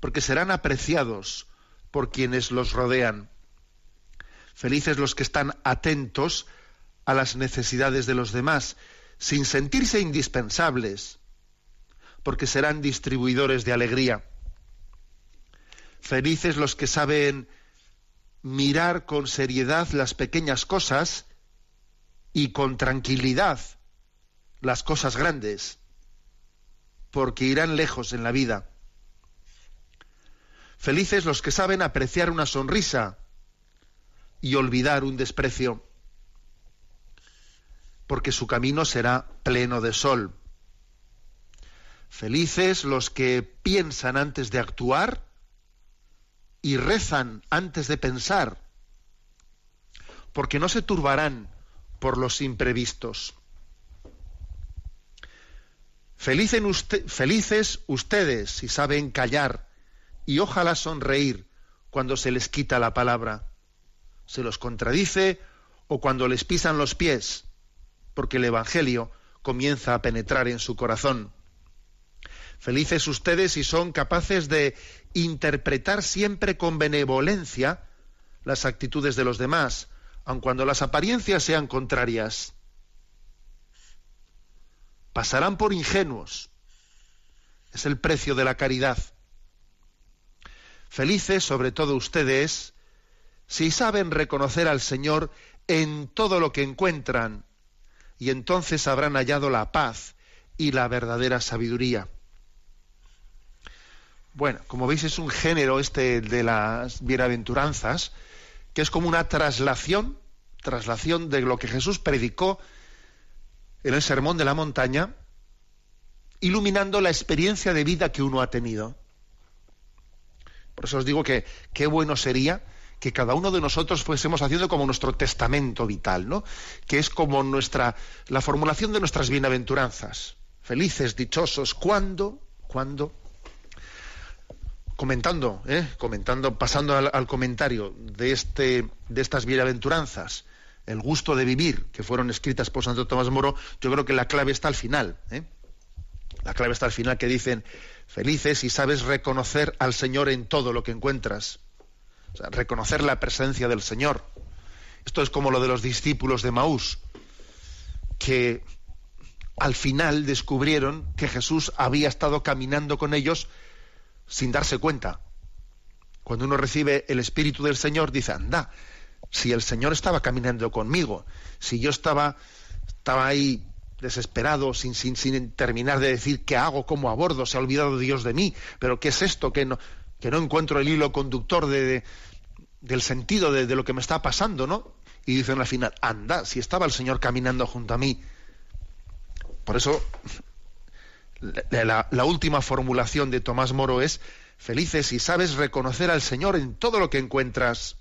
porque 0.00 0.20
serán 0.20 0.50
apreciados 0.50 1.46
por 1.90 2.10
quienes 2.10 2.50
los 2.50 2.72
rodean. 2.72 3.30
Felices 4.54 4.98
los 4.98 5.14
que 5.14 5.22
están 5.22 5.58
atentos 5.64 6.46
a 7.04 7.14
las 7.14 7.36
necesidades 7.36 8.06
de 8.06 8.14
los 8.14 8.32
demás, 8.32 8.76
sin 9.18 9.44
sentirse 9.44 10.00
indispensables, 10.00 11.18
porque 12.22 12.46
serán 12.46 12.82
distribuidores 12.82 13.64
de 13.64 13.72
alegría. 13.72 14.24
Felices 16.00 16.56
los 16.56 16.76
que 16.76 16.86
saben 16.86 17.48
mirar 18.42 19.04
con 19.04 19.26
seriedad 19.26 19.88
las 19.90 20.14
pequeñas 20.14 20.64
cosas 20.64 21.26
y 22.32 22.52
con 22.52 22.76
tranquilidad 22.76 23.60
las 24.60 24.82
cosas 24.82 25.16
grandes, 25.16 25.78
porque 27.10 27.44
irán 27.44 27.76
lejos 27.76 28.12
en 28.12 28.22
la 28.22 28.32
vida. 28.32 28.69
Felices 30.80 31.26
los 31.26 31.42
que 31.42 31.50
saben 31.50 31.82
apreciar 31.82 32.30
una 32.30 32.46
sonrisa 32.46 33.18
y 34.40 34.54
olvidar 34.54 35.04
un 35.04 35.18
desprecio, 35.18 35.84
porque 38.06 38.32
su 38.32 38.46
camino 38.46 38.86
será 38.86 39.28
pleno 39.42 39.82
de 39.82 39.92
sol. 39.92 40.34
Felices 42.08 42.84
los 42.84 43.10
que 43.10 43.42
piensan 43.42 44.16
antes 44.16 44.50
de 44.50 44.58
actuar 44.58 45.22
y 46.62 46.78
rezan 46.78 47.44
antes 47.50 47.86
de 47.86 47.98
pensar, 47.98 48.56
porque 50.32 50.58
no 50.58 50.70
se 50.70 50.80
turbarán 50.80 51.50
por 51.98 52.16
los 52.16 52.40
imprevistos. 52.40 53.34
felices 56.16 57.80
ustedes 57.86 58.50
si 58.50 58.68
saben 58.68 59.10
callar 59.10 59.69
y 60.26 60.38
ojalá 60.38 60.74
sonreír 60.74 61.48
cuando 61.90 62.16
se 62.16 62.30
les 62.30 62.48
quita 62.48 62.78
la 62.78 62.94
palabra, 62.94 63.50
se 64.26 64.42
los 64.42 64.58
contradice 64.58 65.40
o 65.88 66.00
cuando 66.00 66.28
les 66.28 66.44
pisan 66.44 66.78
los 66.78 66.94
pies, 66.94 67.44
porque 68.14 68.36
el 68.36 68.44
Evangelio 68.44 69.10
comienza 69.42 69.94
a 69.94 70.02
penetrar 70.02 70.46
en 70.48 70.58
su 70.58 70.76
corazón. 70.76 71.32
Felices 72.60 73.08
ustedes 73.08 73.52
si 73.52 73.64
son 73.64 73.90
capaces 73.90 74.48
de 74.48 74.76
interpretar 75.14 76.02
siempre 76.02 76.56
con 76.56 76.78
benevolencia 76.78 77.82
las 78.44 78.66
actitudes 78.66 79.16
de 79.16 79.24
los 79.24 79.38
demás, 79.38 79.88
aun 80.24 80.40
cuando 80.40 80.64
las 80.64 80.82
apariencias 80.82 81.42
sean 81.42 81.66
contrarias. 81.66 82.54
Pasarán 85.12 85.56
por 85.56 85.72
ingenuos. 85.72 86.50
Es 87.72 87.86
el 87.86 87.98
precio 87.98 88.34
de 88.34 88.44
la 88.44 88.56
caridad. 88.56 88.98
Felices, 90.90 91.44
sobre 91.44 91.70
todo 91.70 91.94
ustedes, 91.94 92.74
si 93.46 93.70
saben 93.70 94.10
reconocer 94.10 94.66
al 94.66 94.80
Señor 94.80 95.30
en 95.68 96.08
todo 96.08 96.40
lo 96.40 96.50
que 96.52 96.64
encuentran, 96.64 97.44
y 98.18 98.30
entonces 98.30 98.88
habrán 98.88 99.14
hallado 99.14 99.50
la 99.50 99.70
paz 99.70 100.16
y 100.56 100.72
la 100.72 100.88
verdadera 100.88 101.40
sabiduría. 101.40 102.08
Bueno, 104.34 104.58
como 104.66 104.88
veis 104.88 105.04
es 105.04 105.20
un 105.20 105.30
género 105.30 105.78
este 105.78 106.20
de 106.20 106.42
las 106.42 107.04
bienaventuranzas, 107.04 108.10
que 108.74 108.82
es 108.82 108.90
como 108.90 109.08
una 109.08 109.28
traslación, 109.28 110.18
traslación 110.60 111.30
de 111.30 111.42
lo 111.42 111.56
que 111.56 111.68
Jesús 111.68 112.00
predicó 112.00 112.58
en 113.84 113.94
el 113.94 114.02
Sermón 114.02 114.36
de 114.38 114.44
la 114.44 114.54
Montaña, 114.54 115.14
iluminando 116.40 117.00
la 117.00 117.10
experiencia 117.10 117.72
de 117.74 117.84
vida 117.84 118.10
que 118.10 118.22
uno 118.22 118.40
ha 118.40 118.50
tenido. 118.50 118.96
Por 120.80 120.88
eso 120.88 120.96
os 120.96 121.04
digo 121.04 121.22
que 121.22 121.44
qué 121.74 121.86
bueno 121.86 122.16
sería 122.16 122.64
que 123.00 123.12
cada 123.12 123.34
uno 123.34 123.50
de 123.50 123.60
nosotros 123.60 124.02
fuésemos 124.02 124.40
haciendo 124.40 124.66
como 124.66 124.86
nuestro 124.86 125.12
testamento 125.12 125.86
vital, 125.86 126.26
¿no? 126.26 126.42
Que 126.86 126.98
es 126.98 127.10
como 127.10 127.42
nuestra 127.42 127.96
la 128.28 128.40
formulación 128.40 128.90
de 128.94 128.98
nuestras 128.98 129.28
bienaventuranzas. 129.28 130.38
Felices, 130.62 131.16
dichosos, 131.16 131.74
¿cuándo? 131.74 132.40
¿Cuándo? 132.66 133.12
comentando, 134.96 135.62
¿eh? 135.66 135.86
comentando, 135.98 136.58
pasando 136.58 136.96
al, 136.96 137.26
comentario 137.26 137.94
de, 137.98 138.32
este, 138.32 138.88
de 139.08 139.20
estas 139.20 139.44
bienaventuranzas, 139.44 140.46
el 140.86 141.00
gusto 141.00 141.36
de 141.36 141.44
vivir, 141.44 141.86
que 141.92 142.02
fueron 142.02 142.30
escritas 142.30 142.70
por 142.70 142.84
Santo 142.84 143.06
Tomás 143.06 143.28
Moro, 143.28 143.54
yo 143.82 143.90
creo 143.90 144.06
que 144.06 144.14
la 144.14 144.28
clave 144.28 144.52
está 144.52 144.68
al 144.68 144.74
final. 144.74 145.18
¿eh? 145.30 145.42
La 146.42 146.54
clave 146.54 146.72
está 146.72 146.86
al 146.86 146.92
final 146.92 147.18
que 147.18 147.26
dicen, 147.26 147.64
felices 148.06 148.58
si 148.60 148.70
sabes 148.70 149.02
reconocer 149.02 149.76
al 149.78 149.94
Señor 149.94 150.28
en 150.28 150.46
todo 150.46 150.72
lo 150.72 150.82
que 150.82 150.92
encuentras. 150.92 151.60
O 152.32 152.36
sea, 152.36 152.48
reconocer 152.50 153.02
la 153.02 153.20
presencia 153.20 153.68
del 153.68 153.82
Señor. 153.82 154.24
Esto 155.04 155.22
es 155.22 155.30
como 155.30 155.50
lo 155.50 155.60
de 155.60 155.68
los 155.68 155.82
discípulos 155.82 156.42
de 156.42 156.50
Maús, 156.50 156.98
que 158.18 158.62
al 159.56 159.74
final 159.74 160.26
descubrieron 160.26 161.12
que 161.16 161.28
Jesús 161.28 161.72
había 161.76 162.08
estado 162.08 162.42
caminando 162.42 162.98
con 162.98 163.14
ellos 163.14 163.48
sin 164.26 164.52
darse 164.52 164.78
cuenta. 164.78 165.20
Cuando 166.22 166.44
uno 166.44 166.56
recibe 166.56 167.04
el 167.08 167.18
Espíritu 167.18 167.64
del 167.64 167.76
Señor, 167.76 168.12
dice, 168.12 168.32
anda, 168.32 168.70
si 169.30 169.52
el 169.52 169.62
Señor 169.62 169.92
estaba 169.92 170.22
caminando 170.22 170.70
conmigo, 170.70 171.24
si 171.58 171.80
yo 171.80 171.90
estaba, 171.90 172.36
estaba 172.88 173.26
ahí 173.26 173.69
desesperado, 174.00 174.74
sin, 174.74 174.94
sin, 174.94 175.16
sin 175.16 175.50
terminar 175.52 176.00
de 176.00 176.08
decir 176.08 176.44
qué 176.44 176.56
hago, 176.56 176.86
cómo 176.86 177.10
abordo, 177.10 177.46
se 177.46 177.56
ha 177.56 177.60
olvidado 177.60 177.98
Dios 177.98 178.24
de 178.24 178.34
mí, 178.34 178.54
pero 178.78 179.00
qué 179.00 179.08
es 179.08 179.22
esto, 179.22 179.52
que 179.52 179.64
no, 179.64 179.78
que 180.20 180.30
no 180.30 180.38
encuentro 180.38 180.80
el 180.80 180.88
hilo 180.88 181.12
conductor 181.12 181.66
de, 181.66 182.04
del 182.80 183.02
sentido 183.02 183.52
de, 183.52 183.74
lo 183.74 183.84
que 183.84 183.92
me 183.92 184.00
está 184.00 184.22
pasando, 184.22 184.66
¿no? 184.66 184.92
Y 185.26 185.36
dicen 185.36 185.60
al 185.60 185.66
final, 185.66 185.94
anda, 186.00 186.44
si 186.44 186.58
estaba 186.58 186.86
el 186.86 186.92
Señor 186.92 187.20
caminando 187.20 187.66
junto 187.66 187.94
a 187.94 187.98
mí. 187.98 188.22
Por 189.64 189.76
eso 189.76 190.02
la, 191.70 192.24
última 192.24 192.62
formulación 192.62 193.30
de 193.30 193.40
Tomás 193.40 193.72
Moro 193.72 194.02
es, 194.02 194.20
felices 194.56 195.06
si 195.06 195.18
sabes 195.18 195.54
reconocer 195.54 196.10
al 196.10 196.22
Señor 196.22 196.56
en 196.56 196.74
todo 196.74 196.98
lo 196.98 197.10
que 197.10 197.18
encuentras. 197.18 197.96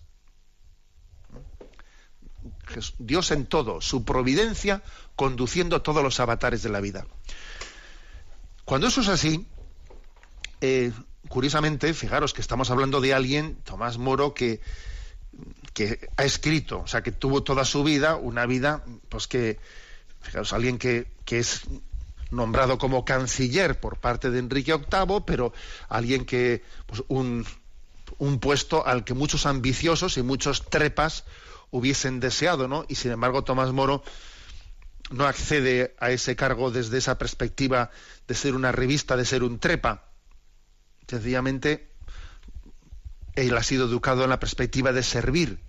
Dios 2.98 3.32
en 3.32 3.46
todo, 3.46 3.82
su 3.82 4.04
providencia 4.04 4.82
conduciendo 5.16 5.82
todos 5.82 6.04
los 6.04 6.20
avatares 6.20 6.64
de 6.64 6.70
la 6.70 6.82
vida. 6.82 7.06
Cuando 8.66 8.88
eso 8.88 9.02
es 9.02 9.08
así, 9.08 9.48
eh, 10.62 10.92
curiosamente, 11.28 11.94
fijaros 11.94 12.34
que 12.34 12.42
estamos 12.42 12.70
hablando 12.70 13.02
de 13.02 13.14
alguien, 13.14 13.56
Tomás 13.64 13.98
Moro, 13.98 14.34
que, 14.34 14.62
que 15.74 16.10
ha 16.18 16.24
escrito, 16.24 16.82
o 16.82 16.88
sea, 16.88 17.02
que 17.02 17.12
tuvo 17.12 17.44
toda 17.44 17.66
su 17.66 17.84
vida, 17.84 18.16
una 18.16 18.46
vida, 18.46 18.84
pues 19.10 19.28
que, 19.28 19.60
fijaros, 20.22 20.54
alguien 20.54 20.78
que, 20.78 21.08
que 21.26 21.40
es 21.40 21.62
nombrado 22.32 22.78
como 22.78 23.06
canciller 23.06 23.80
por 23.80 23.98
parte 23.98 24.30
de 24.30 24.40
Enrique 24.40 24.76
VIII, 24.76 25.22
pero 25.26 25.54
alguien 25.88 26.26
que, 26.26 26.64
pues 26.86 27.04
un, 27.08 27.46
un 28.18 28.40
puesto 28.40 28.86
al 28.86 29.04
que 29.04 29.14
muchos 29.14 29.46
ambiciosos 29.46 30.18
y 30.18 30.22
muchos 30.22 30.70
trepas 30.70 31.24
hubiesen 31.72 32.20
deseado, 32.20 32.68
¿no? 32.68 32.86
Y 32.88 32.96
sin 32.96 33.12
embargo 33.12 33.44
Tomás 33.44 33.72
Moro 33.72 34.04
no 35.12 35.26
accede 35.26 35.96
a 36.00 36.12
ese 36.12 36.36
cargo 36.36 36.72
desde 36.72 36.98
esa 36.98 37.18
perspectiva 37.18 37.92
de 38.28 38.36
ser 38.36 38.56
una 38.56 38.72
revista, 38.72 39.18
de 39.18 39.26
ser 39.26 39.44
un 39.44 39.60
trepa. 39.60 40.06
Sencillamente, 41.08 41.90
él 43.36 43.58
ha 43.58 43.64
sido 43.64 43.86
educado 43.86 44.24
en 44.24 44.30
la 44.30 44.40
perspectiva 44.40 44.92
de 44.92 45.04
servir 45.04 45.60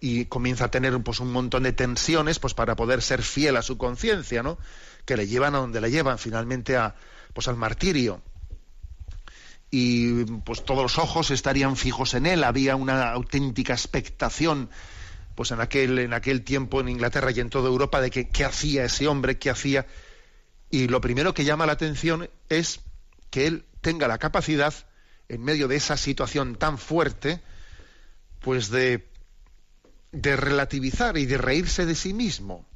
y 0.00 0.26
comienza 0.26 0.66
a 0.66 0.70
tener 0.70 0.98
pues, 1.02 1.20
un 1.20 1.32
montón 1.32 1.64
de 1.64 1.72
tensiones 1.72 2.38
pues, 2.38 2.54
para 2.54 2.76
poder 2.76 3.02
ser 3.02 3.22
fiel 3.22 3.56
a 3.56 3.62
su 3.62 3.76
conciencia, 3.76 4.42
¿no? 4.42 4.58
que 5.04 5.16
le 5.16 5.26
llevan 5.26 5.54
a 5.54 5.58
donde 5.58 5.80
le 5.80 5.90
llevan, 5.90 6.18
finalmente 6.18 6.76
a, 6.76 6.94
pues, 7.32 7.48
al 7.48 7.56
martirio. 7.56 8.22
Y 9.78 10.24
pues 10.40 10.64
todos 10.64 10.82
los 10.82 10.96
ojos 10.96 11.30
estarían 11.30 11.76
fijos 11.76 12.14
en 12.14 12.24
él, 12.24 12.44
había 12.44 12.76
una 12.76 13.10
auténtica 13.10 13.74
expectación 13.74 14.70
pues 15.34 15.50
en 15.50 15.60
aquel, 15.60 15.98
en 15.98 16.14
aquel 16.14 16.44
tiempo 16.44 16.80
en 16.80 16.88
Inglaterra 16.88 17.30
y 17.30 17.40
en 17.40 17.50
toda 17.50 17.68
Europa 17.68 18.00
de 18.00 18.10
que 18.10 18.30
qué 18.30 18.46
hacía 18.46 18.86
ese 18.86 19.06
hombre, 19.06 19.38
qué 19.38 19.50
hacía. 19.50 19.86
Y 20.70 20.88
lo 20.88 21.02
primero 21.02 21.34
que 21.34 21.44
llama 21.44 21.66
la 21.66 21.72
atención 21.72 22.30
es 22.48 22.80
que 23.28 23.46
él 23.46 23.66
tenga 23.82 24.08
la 24.08 24.16
capacidad, 24.16 24.72
en 25.28 25.44
medio 25.44 25.68
de 25.68 25.76
esa 25.76 25.98
situación 25.98 26.56
tan 26.56 26.78
fuerte, 26.78 27.42
pues 28.40 28.70
de 28.70 29.06
de 30.12 30.36
relativizar 30.36 31.18
y 31.18 31.26
de 31.26 31.36
reírse 31.36 31.84
de 31.84 31.94
sí 31.94 32.14
mismo, 32.14 32.66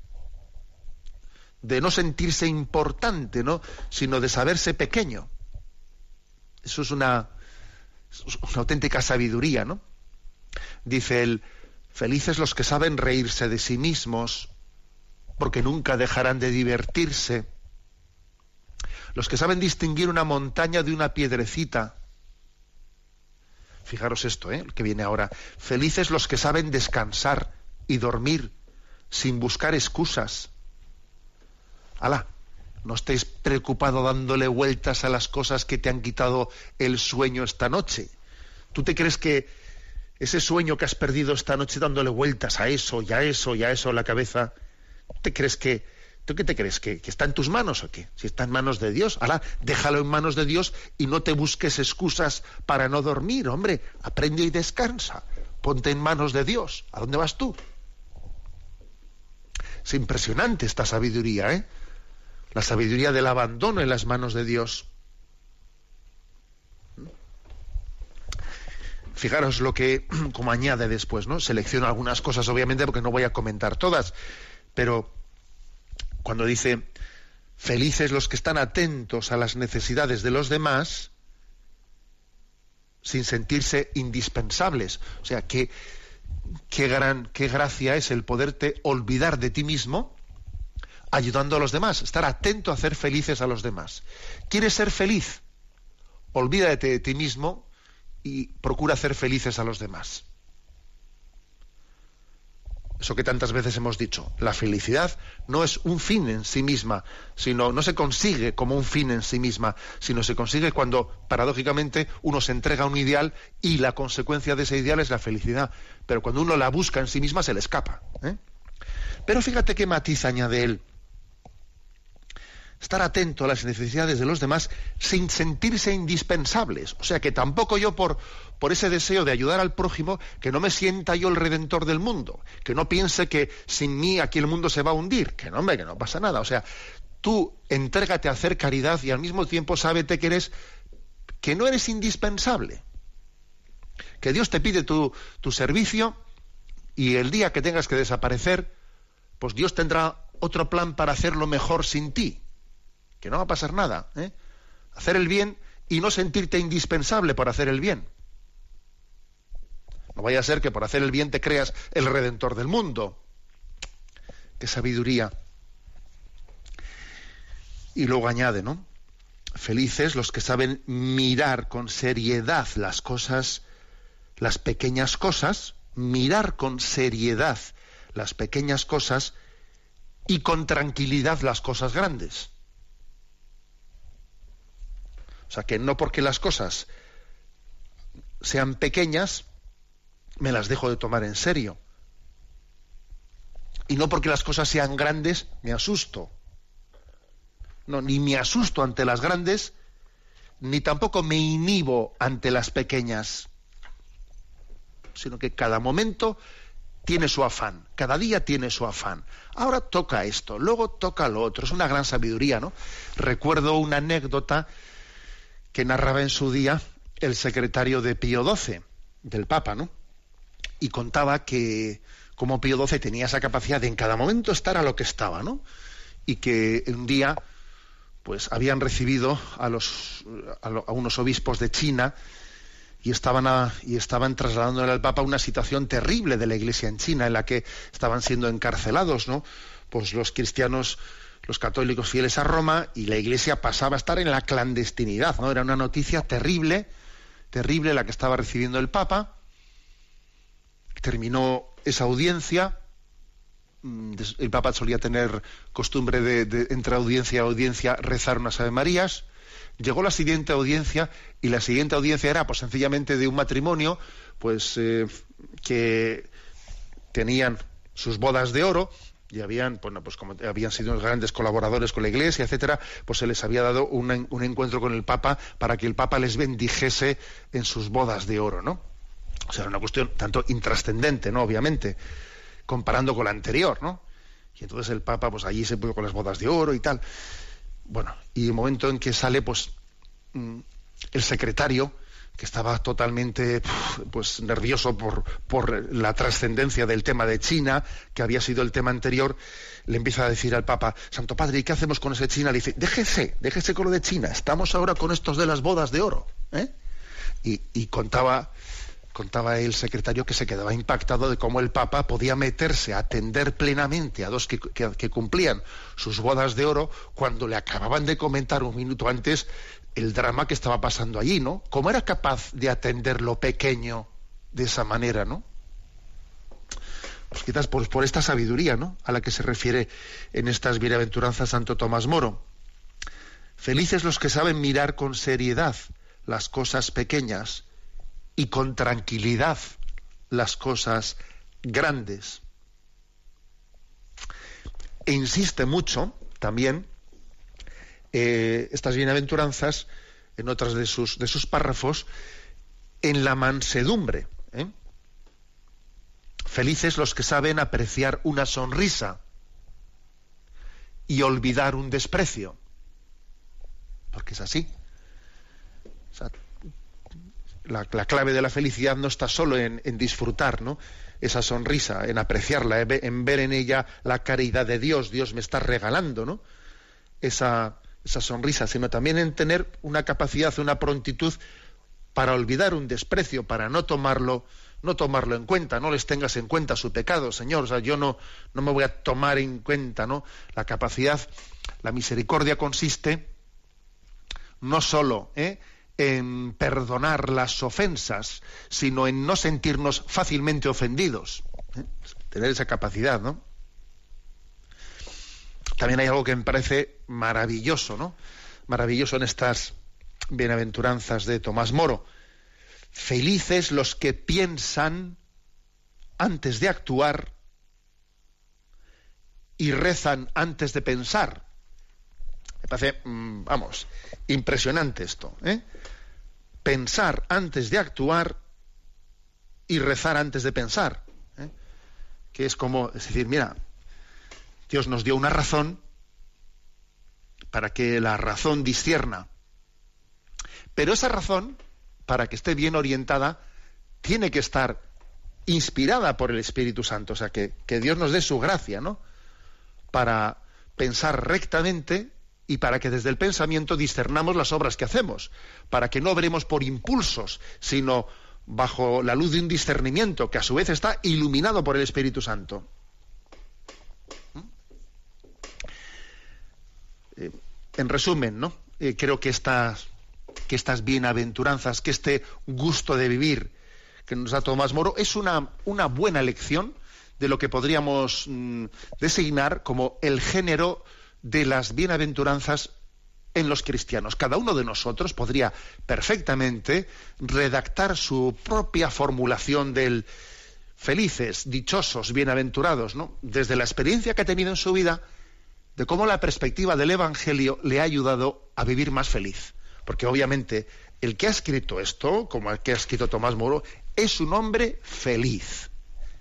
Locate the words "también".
346.38-346.86, 378.90-379.18, 405.80-406.00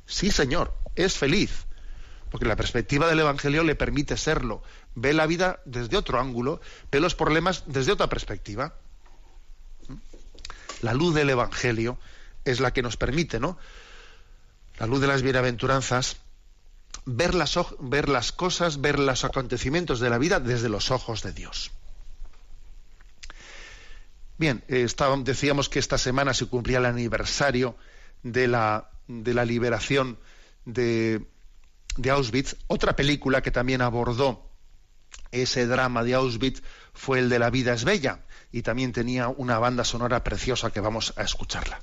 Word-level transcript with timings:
Sí, 0.06 0.32
señor, 0.32 0.74
es 0.96 1.18
feliz. 1.18 1.66
Porque 2.32 2.46
la 2.46 2.56
perspectiva 2.56 3.10
del 3.10 3.20
Evangelio 3.20 3.66
le 3.66 3.76
permite 3.76 4.16
serlo 4.16 4.64
ve 4.96 5.12
la 5.12 5.28
vida 5.28 5.60
desde 5.66 5.98
otro 5.98 6.22
ángulo, 6.22 6.62
ve 6.90 7.02
los 7.02 7.16
problemas 7.16 7.66
desde 7.68 7.92
otra 7.92 8.08
perspectiva. 8.08 8.76
La 10.80 10.94
luz 10.94 11.14
del 11.14 11.32
Evangelio 11.32 12.00
es 12.46 12.62
la 12.62 12.72
que 12.72 12.82
nos 12.82 12.96
permite, 12.96 13.42
¿no? 13.42 13.58
La 14.78 14.88
luz 14.88 15.02
de 15.02 15.08
las 15.08 15.22
bienaventuranzas, 15.22 16.16
ver 17.16 17.34
las, 17.34 17.58
ver 17.80 18.08
las 18.08 18.32
cosas, 18.32 18.82
ver 18.82 19.00
los 19.00 19.24
acontecimientos 19.24 20.00
de 20.00 20.10
la 20.10 20.18
vida 20.18 20.40
desde 20.40 20.70
los 20.70 20.92
ojos 20.92 21.24
de 21.24 21.34
Dios. 21.34 21.72
Bien, 24.38 24.64
eh, 24.68 24.88
decíamos 25.24 25.70
que 25.70 25.80
esta 25.80 25.98
semana 25.98 26.34
se 26.34 26.46
cumplía 26.46 26.78
el 26.78 26.86
aniversario 26.86 27.76
de 28.24 28.48
la, 28.48 28.90
de 29.08 29.34
la 29.34 29.44
liberación 29.44 30.18
de, 30.66 31.28
de 31.98 32.10
Auschwitz. 32.10 32.56
Otra 32.68 32.96
película 32.96 33.42
que 33.42 33.52
también 33.52 33.82
abordó 33.82 34.48
ese 35.32 35.68
drama 35.68 36.04
de 36.04 36.14
Auschwitz 36.14 36.62
fue 36.94 37.20
el 37.20 37.30
de 37.30 37.40
La 37.40 37.50
vida 37.50 37.74
es 37.74 37.84
bella 37.84 38.22
y 38.52 38.62
también 38.62 38.94
tenía 38.94 39.28
una 39.28 39.60
banda 39.60 39.84
sonora 39.84 40.24
preciosa 40.24 40.72
que 40.72 40.80
vamos 40.80 41.14
a 41.18 41.24
escucharla. 41.24 41.82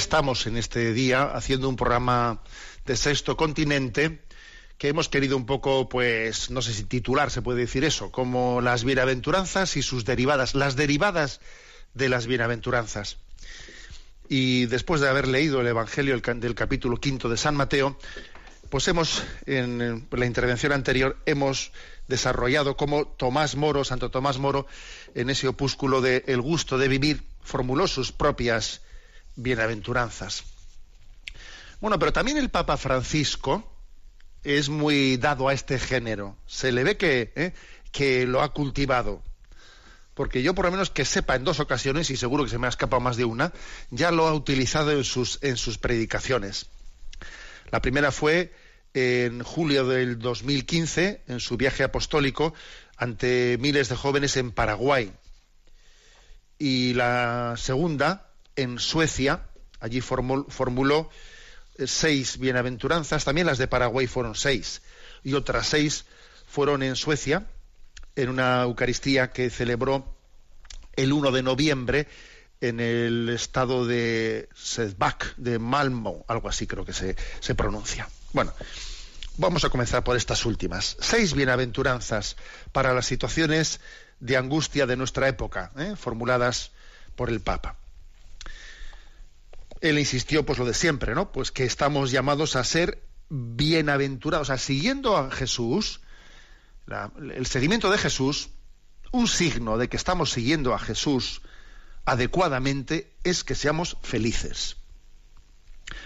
Estamos 0.00 0.46
en 0.46 0.56
este 0.56 0.94
día 0.94 1.24
haciendo 1.24 1.68
un 1.68 1.76
programa 1.76 2.40
de 2.86 2.96
Sexto 2.96 3.36
Continente 3.36 4.22
que 4.78 4.88
hemos 4.88 5.10
querido 5.10 5.36
un 5.36 5.44
poco, 5.44 5.90
pues, 5.90 6.48
no 6.50 6.62
sé 6.62 6.72
si 6.72 6.84
titular 6.84 7.30
se 7.30 7.42
puede 7.42 7.60
decir 7.60 7.84
eso, 7.84 8.10
como 8.10 8.62
las 8.62 8.82
bienaventuranzas 8.82 9.76
y 9.76 9.82
sus 9.82 10.06
derivadas, 10.06 10.54
las 10.54 10.74
derivadas 10.74 11.42
de 11.92 12.08
las 12.08 12.26
bienaventuranzas. 12.26 13.18
Y 14.26 14.64
después 14.66 15.02
de 15.02 15.10
haber 15.10 15.28
leído 15.28 15.60
el 15.60 15.66
Evangelio 15.66 16.18
del 16.18 16.54
capítulo 16.54 16.96
quinto 16.96 17.28
de 17.28 17.36
San 17.36 17.54
Mateo, 17.54 17.98
pues 18.70 18.88
hemos, 18.88 19.22
en 19.44 20.06
la 20.10 20.24
intervención 20.24 20.72
anterior, 20.72 21.18
hemos 21.26 21.72
desarrollado 22.08 22.74
cómo 22.74 23.06
Tomás 23.06 23.54
Moro, 23.54 23.84
Santo 23.84 24.10
Tomás 24.10 24.38
Moro, 24.38 24.66
en 25.14 25.28
ese 25.28 25.46
opúsculo 25.46 26.00
de 26.00 26.24
El 26.26 26.40
gusto 26.40 26.78
de 26.78 26.88
vivir, 26.88 27.22
formuló 27.42 27.86
sus 27.86 28.12
propias 28.12 28.80
bienaventuranzas. 29.36 30.44
Bueno, 31.80 31.98
pero 31.98 32.12
también 32.12 32.36
el 32.36 32.50
Papa 32.50 32.76
Francisco 32.76 33.64
es 34.44 34.68
muy 34.68 35.16
dado 35.16 35.48
a 35.48 35.54
este 35.54 35.78
género. 35.78 36.36
Se 36.46 36.72
le 36.72 36.84
ve 36.84 36.96
que, 36.96 37.32
¿eh? 37.36 37.52
que 37.92 38.26
lo 38.26 38.42
ha 38.42 38.52
cultivado. 38.52 39.22
Porque 40.14 40.42
yo, 40.42 40.54
por 40.54 40.66
lo 40.66 40.72
menos 40.72 40.90
que 40.90 41.04
sepa 41.04 41.36
en 41.36 41.44
dos 41.44 41.60
ocasiones, 41.60 42.10
y 42.10 42.16
seguro 42.16 42.44
que 42.44 42.50
se 42.50 42.58
me 42.58 42.66
ha 42.66 42.70
escapado 42.70 43.00
más 43.00 43.16
de 43.16 43.24
una, 43.24 43.52
ya 43.90 44.10
lo 44.10 44.26
ha 44.26 44.34
utilizado 44.34 44.92
en 44.92 45.04
sus, 45.04 45.38
en 45.42 45.56
sus 45.56 45.78
predicaciones. 45.78 46.66
La 47.70 47.80
primera 47.80 48.12
fue 48.12 48.52
en 48.92 49.42
julio 49.42 49.86
del 49.86 50.18
2015, 50.18 51.22
en 51.28 51.40
su 51.40 51.56
viaje 51.56 51.84
apostólico 51.84 52.52
ante 52.96 53.56
miles 53.60 53.88
de 53.88 53.96
jóvenes 53.96 54.36
en 54.36 54.52
Paraguay. 54.52 55.12
Y 56.58 56.92
la 56.94 57.54
segunda, 57.56 58.29
en 58.60 58.78
Suecia, 58.78 59.46
allí 59.80 60.00
formuló 60.00 61.10
eh, 61.78 61.86
seis 61.86 62.38
bienaventuranzas, 62.38 63.24
también 63.24 63.46
las 63.46 63.58
de 63.58 63.68
Paraguay 63.68 64.06
fueron 64.06 64.34
seis, 64.34 64.82
y 65.24 65.34
otras 65.34 65.68
seis 65.68 66.04
fueron 66.46 66.82
en 66.82 66.96
Suecia, 66.96 67.46
en 68.16 68.28
una 68.28 68.62
Eucaristía 68.62 69.30
que 69.30 69.48
celebró 69.50 70.14
el 70.94 71.12
1 71.12 71.30
de 71.30 71.42
noviembre 71.42 72.08
en 72.60 72.80
el 72.80 73.30
estado 73.30 73.86
de 73.86 74.50
Sedbach, 74.54 75.34
de 75.36 75.58
Malmo, 75.58 76.26
algo 76.28 76.48
así 76.48 76.66
creo 76.66 76.84
que 76.84 76.92
se, 76.92 77.16
se, 77.38 77.54
pronuncia. 77.54 78.10
Bueno, 78.34 78.52
vamos 79.38 79.64
a 79.64 79.70
comenzar 79.70 80.04
por 80.04 80.16
estas 80.16 80.44
últimas. 80.44 80.98
Seis 81.00 81.32
bienaventuranzas 81.32 82.36
para 82.72 82.92
las 82.92 83.06
situaciones 83.06 83.80
de 84.18 84.36
angustia 84.36 84.84
de 84.84 84.96
nuestra 84.96 85.28
época, 85.28 85.70
¿eh? 85.78 85.94
formuladas 85.96 86.72
por 87.16 87.30
el 87.30 87.40
Papa 87.40 87.79
él 89.80 89.98
insistió, 89.98 90.44
pues 90.44 90.58
lo 90.58 90.64
de 90.64 90.74
siempre, 90.74 91.14
¿no? 91.14 91.32
Pues 91.32 91.50
que 91.50 91.64
estamos 91.64 92.10
llamados 92.10 92.56
a 92.56 92.64
ser 92.64 93.02
bienaventurados, 93.28 94.48
o 94.48 94.50
sea, 94.52 94.58
siguiendo 94.58 95.16
a 95.16 95.30
Jesús, 95.30 96.00
el 97.34 97.46
seguimiento 97.46 97.90
de 97.90 97.98
Jesús, 97.98 98.50
un 99.12 99.28
signo 99.28 99.78
de 99.78 99.88
que 99.88 99.96
estamos 99.96 100.30
siguiendo 100.30 100.74
a 100.74 100.78
Jesús 100.78 101.42
adecuadamente 102.04 103.12
es 103.24 103.44
que 103.44 103.54
seamos 103.54 103.96
felices. 104.02 104.76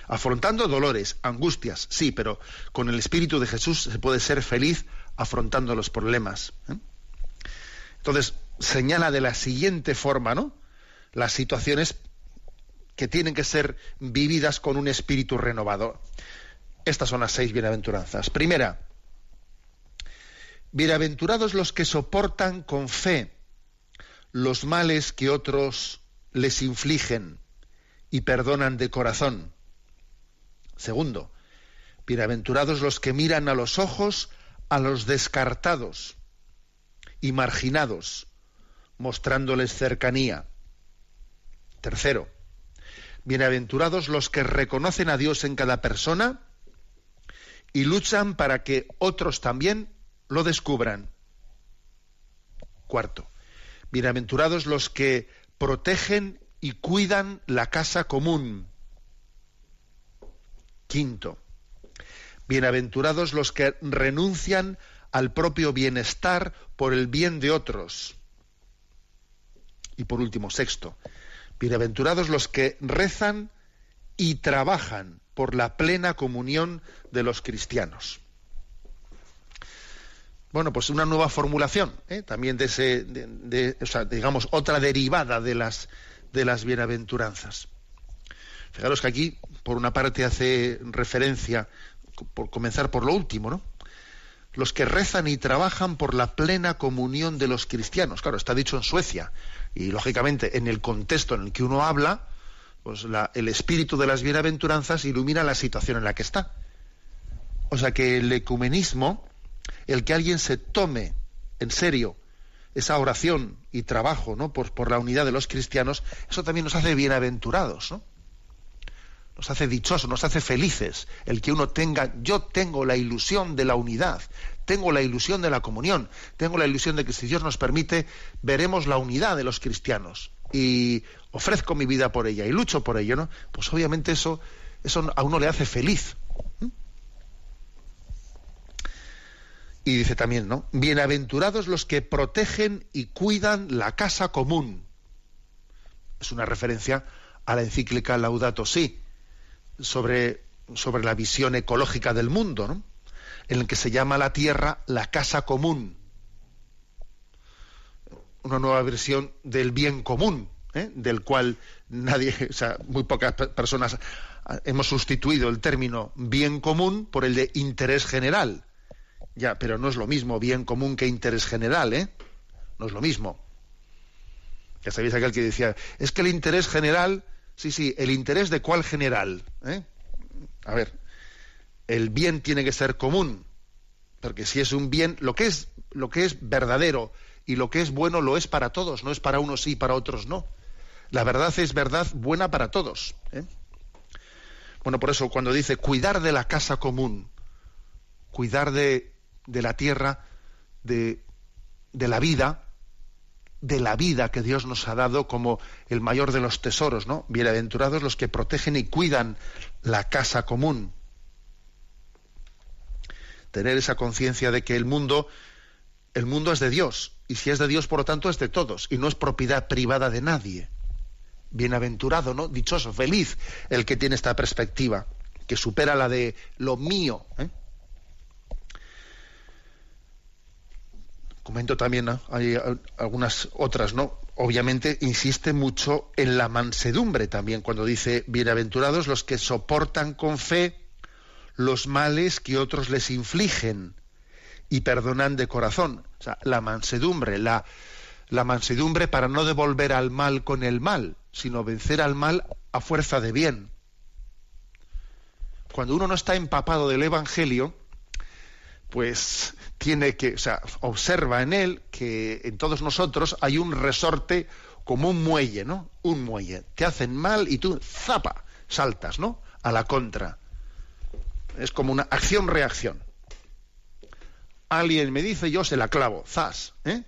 Afrontando 0.07 0.69
dolores, 0.69 1.17
angustias, 1.23 1.87
sí, 1.91 2.13
pero 2.13 2.39
con 2.73 2.89
el 2.89 2.99
Espíritu 2.99 3.41
de 3.41 3.47
Jesús 3.47 3.83
se 3.83 3.99
puede 3.99 4.21
ser 4.21 4.43
feliz 4.43 4.87
afrontando 5.17 5.75
los 5.75 5.91
problemas. 5.91 6.53
¿eh? 6.69 6.77
Entonces, 7.99 8.35
señala 8.59 9.11
de 9.11 9.21
la 9.21 9.35
siguiente 9.35 9.95
forma, 9.95 10.35
¿no? 10.35 10.55
Las 11.13 11.33
situaciones 11.33 11.97
que 12.97 13.09
tienen 13.09 13.35
que 13.35 13.45
ser 13.45 13.77
vividas 13.99 14.61
con 14.61 14.77
un 14.77 14.89
espíritu 14.89 15.39
renovado. 15.39 16.01
Estas 16.85 17.09
son 17.09 17.21
las 17.21 17.33
seis 17.33 17.53
bienaventuranzas. 17.53 18.31
Primera, 18.31 18.87
bienaventurados 20.73 21.55
los 21.55 21.73
que 21.73 21.85
soportan 21.85 22.63
con 22.63 22.89
fe 22.89 23.33
los 24.33 24.65
males 24.65 25.13
que 25.13 25.31
otros 25.31 26.01
les 26.33 26.61
infligen 26.63 27.39
y 28.11 28.23
perdonan 28.23 28.77
de 28.77 28.91
corazón. 28.91 29.53
Segundo, 30.77 31.33
bienaventurados 32.07 32.81
los 32.81 32.99
que 32.99 33.13
miran 33.13 33.49
a 33.49 33.55
los 33.55 33.79
ojos 33.79 34.31
a 34.69 34.81
los 34.81 35.07
descartados 35.07 36.17
y 37.21 37.33
marginados, 37.33 38.27
mostrándoles 38.99 39.73
cercanía. 39.73 40.47
Tercero, 41.81 42.29
bienaventurados 43.25 44.09
los 44.09 44.31
que 44.31 44.43
reconocen 44.43 45.09
a 45.09 45.17
Dios 45.17 45.45
en 45.45 45.57
cada 45.57 45.81
persona 45.81 46.41
y 47.73 47.85
luchan 47.85 48.37
para 48.37 48.63
que 48.63 48.87
otros 48.99 49.41
también 49.41 49.89
lo 50.29 50.45
descubran. 50.45 51.11
Cuarto, 52.87 53.29
bienaventurados 53.91 54.67
los 54.67 54.91
que 54.91 55.29
protegen 55.59 56.41
y 56.61 56.73
cuidan 56.73 57.41
la 57.47 57.67
casa 57.71 58.05
común. 58.05 58.69
Quinto, 60.87 61.39
bienaventurados 62.47 63.33
los 63.33 63.53
que 63.53 63.75
renuncian 63.81 64.79
al 65.11 65.33
propio 65.33 65.73
bienestar 65.73 66.53
por 66.77 66.93
el 66.93 67.07
bien 67.07 67.41
de 67.41 67.51
otros. 67.51 68.17
Y 69.97 70.05
por 70.05 70.21
último, 70.21 70.51
sexto, 70.51 70.97
bienaventurados 71.65 72.29
los 72.29 72.47
que 72.47 72.77
rezan 72.83 73.49
y 74.19 74.35
trabajan 74.35 75.21
por 75.33 75.55
la 75.55 75.79
plena 75.79 76.13
comunión 76.13 76.83
de 77.11 77.23
los 77.23 77.41
cristianos. 77.41 78.21
Bueno, 80.53 80.75
pues 80.75 80.91
una 80.91 81.07
nueva 81.07 81.31
formulación, 81.31 81.95
¿eh? 82.11 82.21
también 82.21 82.59
de 82.59 82.67
ese, 82.67 83.07
digamos, 84.11 84.49
otra 84.51 84.79
derivada 84.79 85.41
de 85.41 85.55
las, 85.55 85.89
de 86.35 86.45
las 86.45 86.67
bienaventuranzas. 86.67 87.69
Fijaros 88.73 89.01
que 89.01 89.07
aquí, 89.07 89.39
por 89.63 89.79
una 89.79 89.95
parte, 89.95 90.23
hace 90.23 90.79
referencia, 90.83 91.71
por 92.35 92.51
comenzar 92.51 92.91
por 92.91 93.07
lo 93.07 93.15
último, 93.15 93.49
¿no? 93.49 93.63
Los 94.55 94.73
que 94.73 94.85
rezan 94.85 95.27
y 95.27 95.37
trabajan 95.37 95.97
por 95.97 96.15
la 96.15 96.37
plena 96.37 96.75
comunión 96.75 97.39
de 97.39 97.49
los 97.49 97.67
cristianos. 97.67 98.23
Claro, 98.23 98.37
está 98.37 98.55
dicho 98.55 98.77
en 98.77 98.83
Suecia. 98.83 99.33
Y 99.75 99.91
lógicamente, 99.91 100.57
en 100.57 100.69
el 100.69 100.81
contexto 100.81 101.35
en 101.35 101.43
el 101.43 101.53
que 101.53 101.65
uno 101.65 101.83
habla, 101.83 102.29
pues 102.83 103.07
el 103.35 103.49
espíritu 103.49 103.97
de 103.97 104.07
las 104.07 104.23
bienaventuranzas 104.23 105.05
ilumina 105.05 105.43
la 105.43 105.55
situación 105.55 105.97
en 105.97 106.05
la 106.05 106.15
que 106.15 106.23
está. 106.23 106.53
O 107.71 107.79
sea 107.79 107.93
que 107.93 108.19
el 108.19 108.31
ecumenismo, 108.31 109.27
el 109.87 110.05
que 110.05 110.15
alguien 110.15 110.39
se 110.39 110.57
tome 110.57 111.15
en 111.59 111.71
serio 111.71 112.17
esa 112.75 112.99
oración 112.99 113.57
y 113.73 113.83
trabajo 113.83 114.37
¿no? 114.37 114.53
por, 114.53 114.73
por 114.73 114.91
la 114.91 114.99
unidad 114.99 115.25
de 115.25 115.33
los 115.33 115.49
cristianos, 115.49 116.03
eso 116.31 116.45
también 116.45 116.65
nos 116.65 116.75
hace 116.75 116.95
bienaventurados, 116.95 117.91
¿no? 117.91 118.03
Nos 119.37 119.51
hace 119.51 119.67
dichosos, 119.67 120.09
nos 120.09 120.25
hace 120.25 120.41
felices 120.41 121.09
el 121.27 121.41
que 121.41 121.53
uno 121.53 121.69
tenga, 121.69 122.15
yo 122.23 122.43
tengo 122.43 122.85
la 122.85 122.97
ilusión 122.97 123.57
de 123.57 123.65
la 123.65 123.75
unidad, 123.75 124.23
tengo 124.65 124.93
la 124.93 125.03
ilusión 125.03 125.43
de 125.43 125.51
la 125.51 125.61
comunión, 125.61 126.09
tengo 126.37 126.57
la 126.57 126.67
ilusión 126.67 126.97
de 126.97 127.05
que 127.05 127.13
si 127.13 127.27
Dios 127.27 127.43
nos 127.43 127.59
permite, 127.59 128.07
veremos 128.43 128.87
la 128.87 128.97
unidad 128.97 129.37
de 129.37 129.45
los 129.45 129.59
cristianos 129.59 130.31
y 130.53 131.03
ofrezco 131.33 131.75
mi 131.75 131.85
vida 131.85 132.13
por 132.13 132.29
ella 132.29 132.47
y 132.47 132.53
lucho 132.53 132.85
por 132.85 132.97
ello, 132.97 133.17
¿no? 133.17 133.29
Pues 133.51 133.73
obviamente 133.73 134.13
eso, 134.13 134.41
eso 134.85 135.13
a 135.17 135.23
uno 135.23 135.41
le 135.41 135.49
hace 135.49 135.67
feliz. 135.67 136.17
Y 139.87 139.97
dice 139.99 140.15
también, 140.15 140.49
¿no? 140.49 140.67
Bienaventurados 140.73 141.67
los 141.67 141.85
que 141.85 142.01
protegen 142.01 142.87
y 142.93 143.07
cuidan 143.07 143.77
la 143.77 143.97
casa 143.97 144.29
común. 144.29 144.87
Es 146.21 146.33
una 146.33 146.47
referencia 146.47 147.05
a 147.45 147.55
la 147.55 147.63
encíclica 147.63 148.17
Laudato 148.17 148.65
Si 148.65 149.04
sobre, 149.79 150.45
sobre 150.75 151.05
la 151.05 151.15
visión 151.15 151.55
ecológica 151.55 152.15
del 152.15 152.31
mundo, 152.31 152.69
¿no? 152.69 152.83
en 153.49 153.61
el 153.61 153.67
que 153.67 153.77
se 153.77 153.91
llama 153.91 154.19
la 154.19 154.33
Tierra 154.33 154.79
la 154.87 155.11
casa 155.11 155.43
común 155.43 155.97
una 158.45 158.59
nueva 158.59 158.83
versión 158.83 159.33
del 159.43 159.73
bien 159.73 160.03
común, 160.03 160.49
¿eh? 160.75 160.91
del 160.95 161.23
cual 161.23 161.57
nadie, 161.89 162.35
o 162.51 162.53
sea, 162.53 162.79
muy 162.87 163.03
pocas 163.03 163.33
personas 163.33 163.99
hemos 164.65 164.87
sustituido 164.87 165.49
el 165.49 165.59
término 165.59 166.13
bien 166.15 166.61
común 166.61 167.07
por 167.07 167.25
el 167.25 167.35
de 167.35 167.51
interés 167.55 168.07
general. 168.07 168.65
Ya, 169.35 169.59
pero 169.59 169.79
no 169.79 169.89
es 169.89 169.97
lo 169.97 170.07
mismo 170.07 170.39
bien 170.39 170.65
común 170.65 170.95
que 170.95 171.07
interés 171.07 171.47
general, 171.47 171.93
¿eh? 171.93 172.09
No 172.79 172.87
es 172.87 172.93
lo 172.93 173.01
mismo. 173.01 173.43
Ya 174.83 174.93
sabéis 174.93 175.15
aquel 175.15 175.33
que 175.33 175.41
decía, 175.41 175.75
es 175.99 176.13
que 176.13 176.21
el 176.21 176.29
interés 176.29 176.69
general, 176.69 177.25
sí, 177.57 177.71
sí, 177.71 177.95
el 177.99 178.11
interés 178.11 178.51
de 178.51 178.61
cuál 178.61 178.85
general, 178.85 179.43
¿eh? 179.65 179.83
A 180.65 180.75
ver, 180.75 180.93
el 181.87 182.11
bien 182.11 182.41
tiene 182.41 182.65
que 182.65 182.73
ser 182.73 182.97
común, 182.97 183.45
porque 184.21 184.47
si 184.47 184.61
es 184.61 184.73
un 184.73 184.91
bien, 184.91 185.17
lo 185.21 185.35
que 185.35 185.47
es, 185.47 185.69
lo 185.91 186.09
que 186.09 186.25
es 186.25 186.37
verdadero, 186.41 187.13
y 187.47 187.57
lo 187.57 187.71
que 187.71 187.81
es 187.81 187.91
bueno 187.91 188.21
lo 188.21 188.37
es 188.37 188.47
para 188.47 188.71
todos, 188.71 189.05
no 189.05 189.11
es 189.11 189.21
para 189.21 189.41
unos 189.41 189.63
sí 189.63 189.73
y 189.73 189.77
para 189.77 189.95
otros 189.95 190.27
no. 190.27 190.47
La 191.11 191.25
verdad 191.25 191.53
es 191.59 191.75
verdad 191.75 192.07
buena 192.15 192.51
para 192.51 192.71
todos. 192.71 193.15
¿eh? 193.33 193.45
Bueno, 194.83 194.99
por 194.99 195.11
eso 195.11 195.29
cuando 195.29 195.53
dice 195.53 195.77
cuidar 195.77 196.21
de 196.21 196.33
la 196.33 196.49
casa 196.49 196.79
común, 196.79 197.29
cuidar 198.31 198.73
de, 198.73 199.13
de 199.47 199.63
la 199.63 199.77
tierra, 199.77 200.25
de, 200.83 201.23
de 201.93 202.09
la 202.09 202.19
vida, 202.19 202.64
de 203.65 203.81
la 203.81 203.97
vida 203.97 204.31
que 204.31 204.43
Dios 204.43 204.67
nos 204.67 204.89
ha 204.89 204.95
dado 204.95 205.27
como 205.27 205.59
el 205.89 206.03
mayor 206.03 206.33
de 206.33 206.41
los 206.41 206.61
tesoros, 206.61 207.07
¿no? 207.07 207.25
Bienaventurados 207.29 208.03
los 208.03 208.15
que 208.15 208.29
protegen 208.29 208.77
y 208.77 208.85
cuidan 208.85 209.39
la 209.83 210.11
casa 210.11 210.45
común. 210.45 210.93
Tener 213.53 213.79
esa 213.79 213.95
conciencia 213.95 214.51
de 214.51 214.63
que 214.65 214.77
el 214.77 214.85
mundo, 214.85 215.29
el 216.13 216.27
mundo 216.27 216.53
es 216.53 216.61
de 216.61 216.69
Dios 216.69 217.13
y 217.27 217.37
si 217.37 217.49
es 217.49 217.59
de 217.59 217.67
Dios, 217.67 217.87
por 217.87 218.01
lo 218.01 218.05
tanto, 218.05 218.29
es 218.29 218.39
de 218.39 218.51
todos 218.51 218.87
y 218.91 218.99
no 218.99 219.09
es 219.09 219.15
propiedad 219.15 219.67
privada 219.67 220.11
de 220.11 220.21
nadie. 220.21 220.69
Bienaventurado, 221.51 222.35
¿no? 222.35 222.49
Dichoso, 222.49 222.93
feliz 222.93 223.39
el 223.71 223.87
que 223.87 223.97
tiene 223.97 224.15
esta 224.15 224.37
perspectiva, 224.37 225.07
que 225.47 225.57
supera 225.57 225.95
la 225.95 226.11
de 226.11 226.35
lo 226.59 226.77
mío. 226.77 227.25
¿eh? 227.39 227.49
Comento 231.45 231.77
también, 231.77 232.09
hay 232.31 232.57
algunas 232.97 233.51
otras, 233.53 233.93
¿no? 233.93 234.19
Obviamente 234.35 234.97
insiste 235.03 235.53
mucho 235.53 236.11
en 236.17 236.39
la 236.39 236.49
mansedumbre 236.49 237.29
también, 237.29 237.61
cuando 237.61 237.85
dice, 237.85 238.25
bienaventurados 238.27 239.07
los 239.07 239.25
que 239.25 239.37
soportan 239.37 240.15
con 240.15 240.39
fe 240.39 240.75
los 241.57 241.87
males 241.87 242.41
que 242.41 242.57
otros 242.57 242.89
les 242.89 243.11
infligen 243.11 243.95
y 244.71 244.81
perdonan 244.81 245.37
de 245.37 245.47
corazón. 245.47 246.07
O 246.19 246.23
sea, 246.23 246.39
la 246.45 246.63
mansedumbre, 246.63 247.37
la, 247.37 247.67
la 248.31 248.45
mansedumbre 248.45 249.07
para 249.07 249.29
no 249.29 249.45
devolver 249.45 249.93
al 249.93 250.11
mal 250.11 250.45
con 250.45 250.63
el 250.63 250.81
mal, 250.81 251.15
sino 251.31 251.63
vencer 251.63 252.01
al 252.01 252.15
mal 252.15 252.45
a 252.73 252.81
fuerza 252.81 253.21
de 253.21 253.33
bien. 253.33 253.71
Cuando 255.73 255.95
uno 255.95 256.09
no 256.09 256.15
está 256.15 256.37
empapado 256.37 256.89
del 256.89 257.03
Evangelio, 257.03 257.75
pues 258.89 259.55
tiene 259.85 260.17
que, 260.17 260.33
o 260.33 260.39
sea, 260.39 260.63
observa 260.81 261.43
en 261.43 261.53
él 261.53 261.83
que 261.91 262.41
en 262.45 262.57
todos 262.57 262.81
nosotros 262.81 263.37
hay 263.43 263.59
un 263.59 263.73
resorte 263.73 264.49
como 264.83 265.11
un 265.11 265.23
muelle, 265.23 265.67
¿no? 265.67 265.91
Un 266.01 266.25
muelle. 266.25 266.65
Te 266.75 266.87
hacen 266.87 267.15
mal 267.15 267.49
y 267.49 267.59
tú, 267.59 267.79
zapa, 267.83 268.45
saltas, 268.67 269.19
¿no? 269.19 269.43
A 269.63 269.73
la 269.73 269.85
contra. 269.85 270.39
Es 271.59 271.71
como 271.71 271.93
una 271.93 272.05
acción-reacción 272.11 273.03
alguien 274.79 275.13
me 275.13 275.23
dice, 275.23 275.51
yo 275.51 275.65
se 275.65 275.77
la 275.77 275.89
clavo, 275.89 276.25
zas. 276.27 276.75
¿eh? 276.85 277.03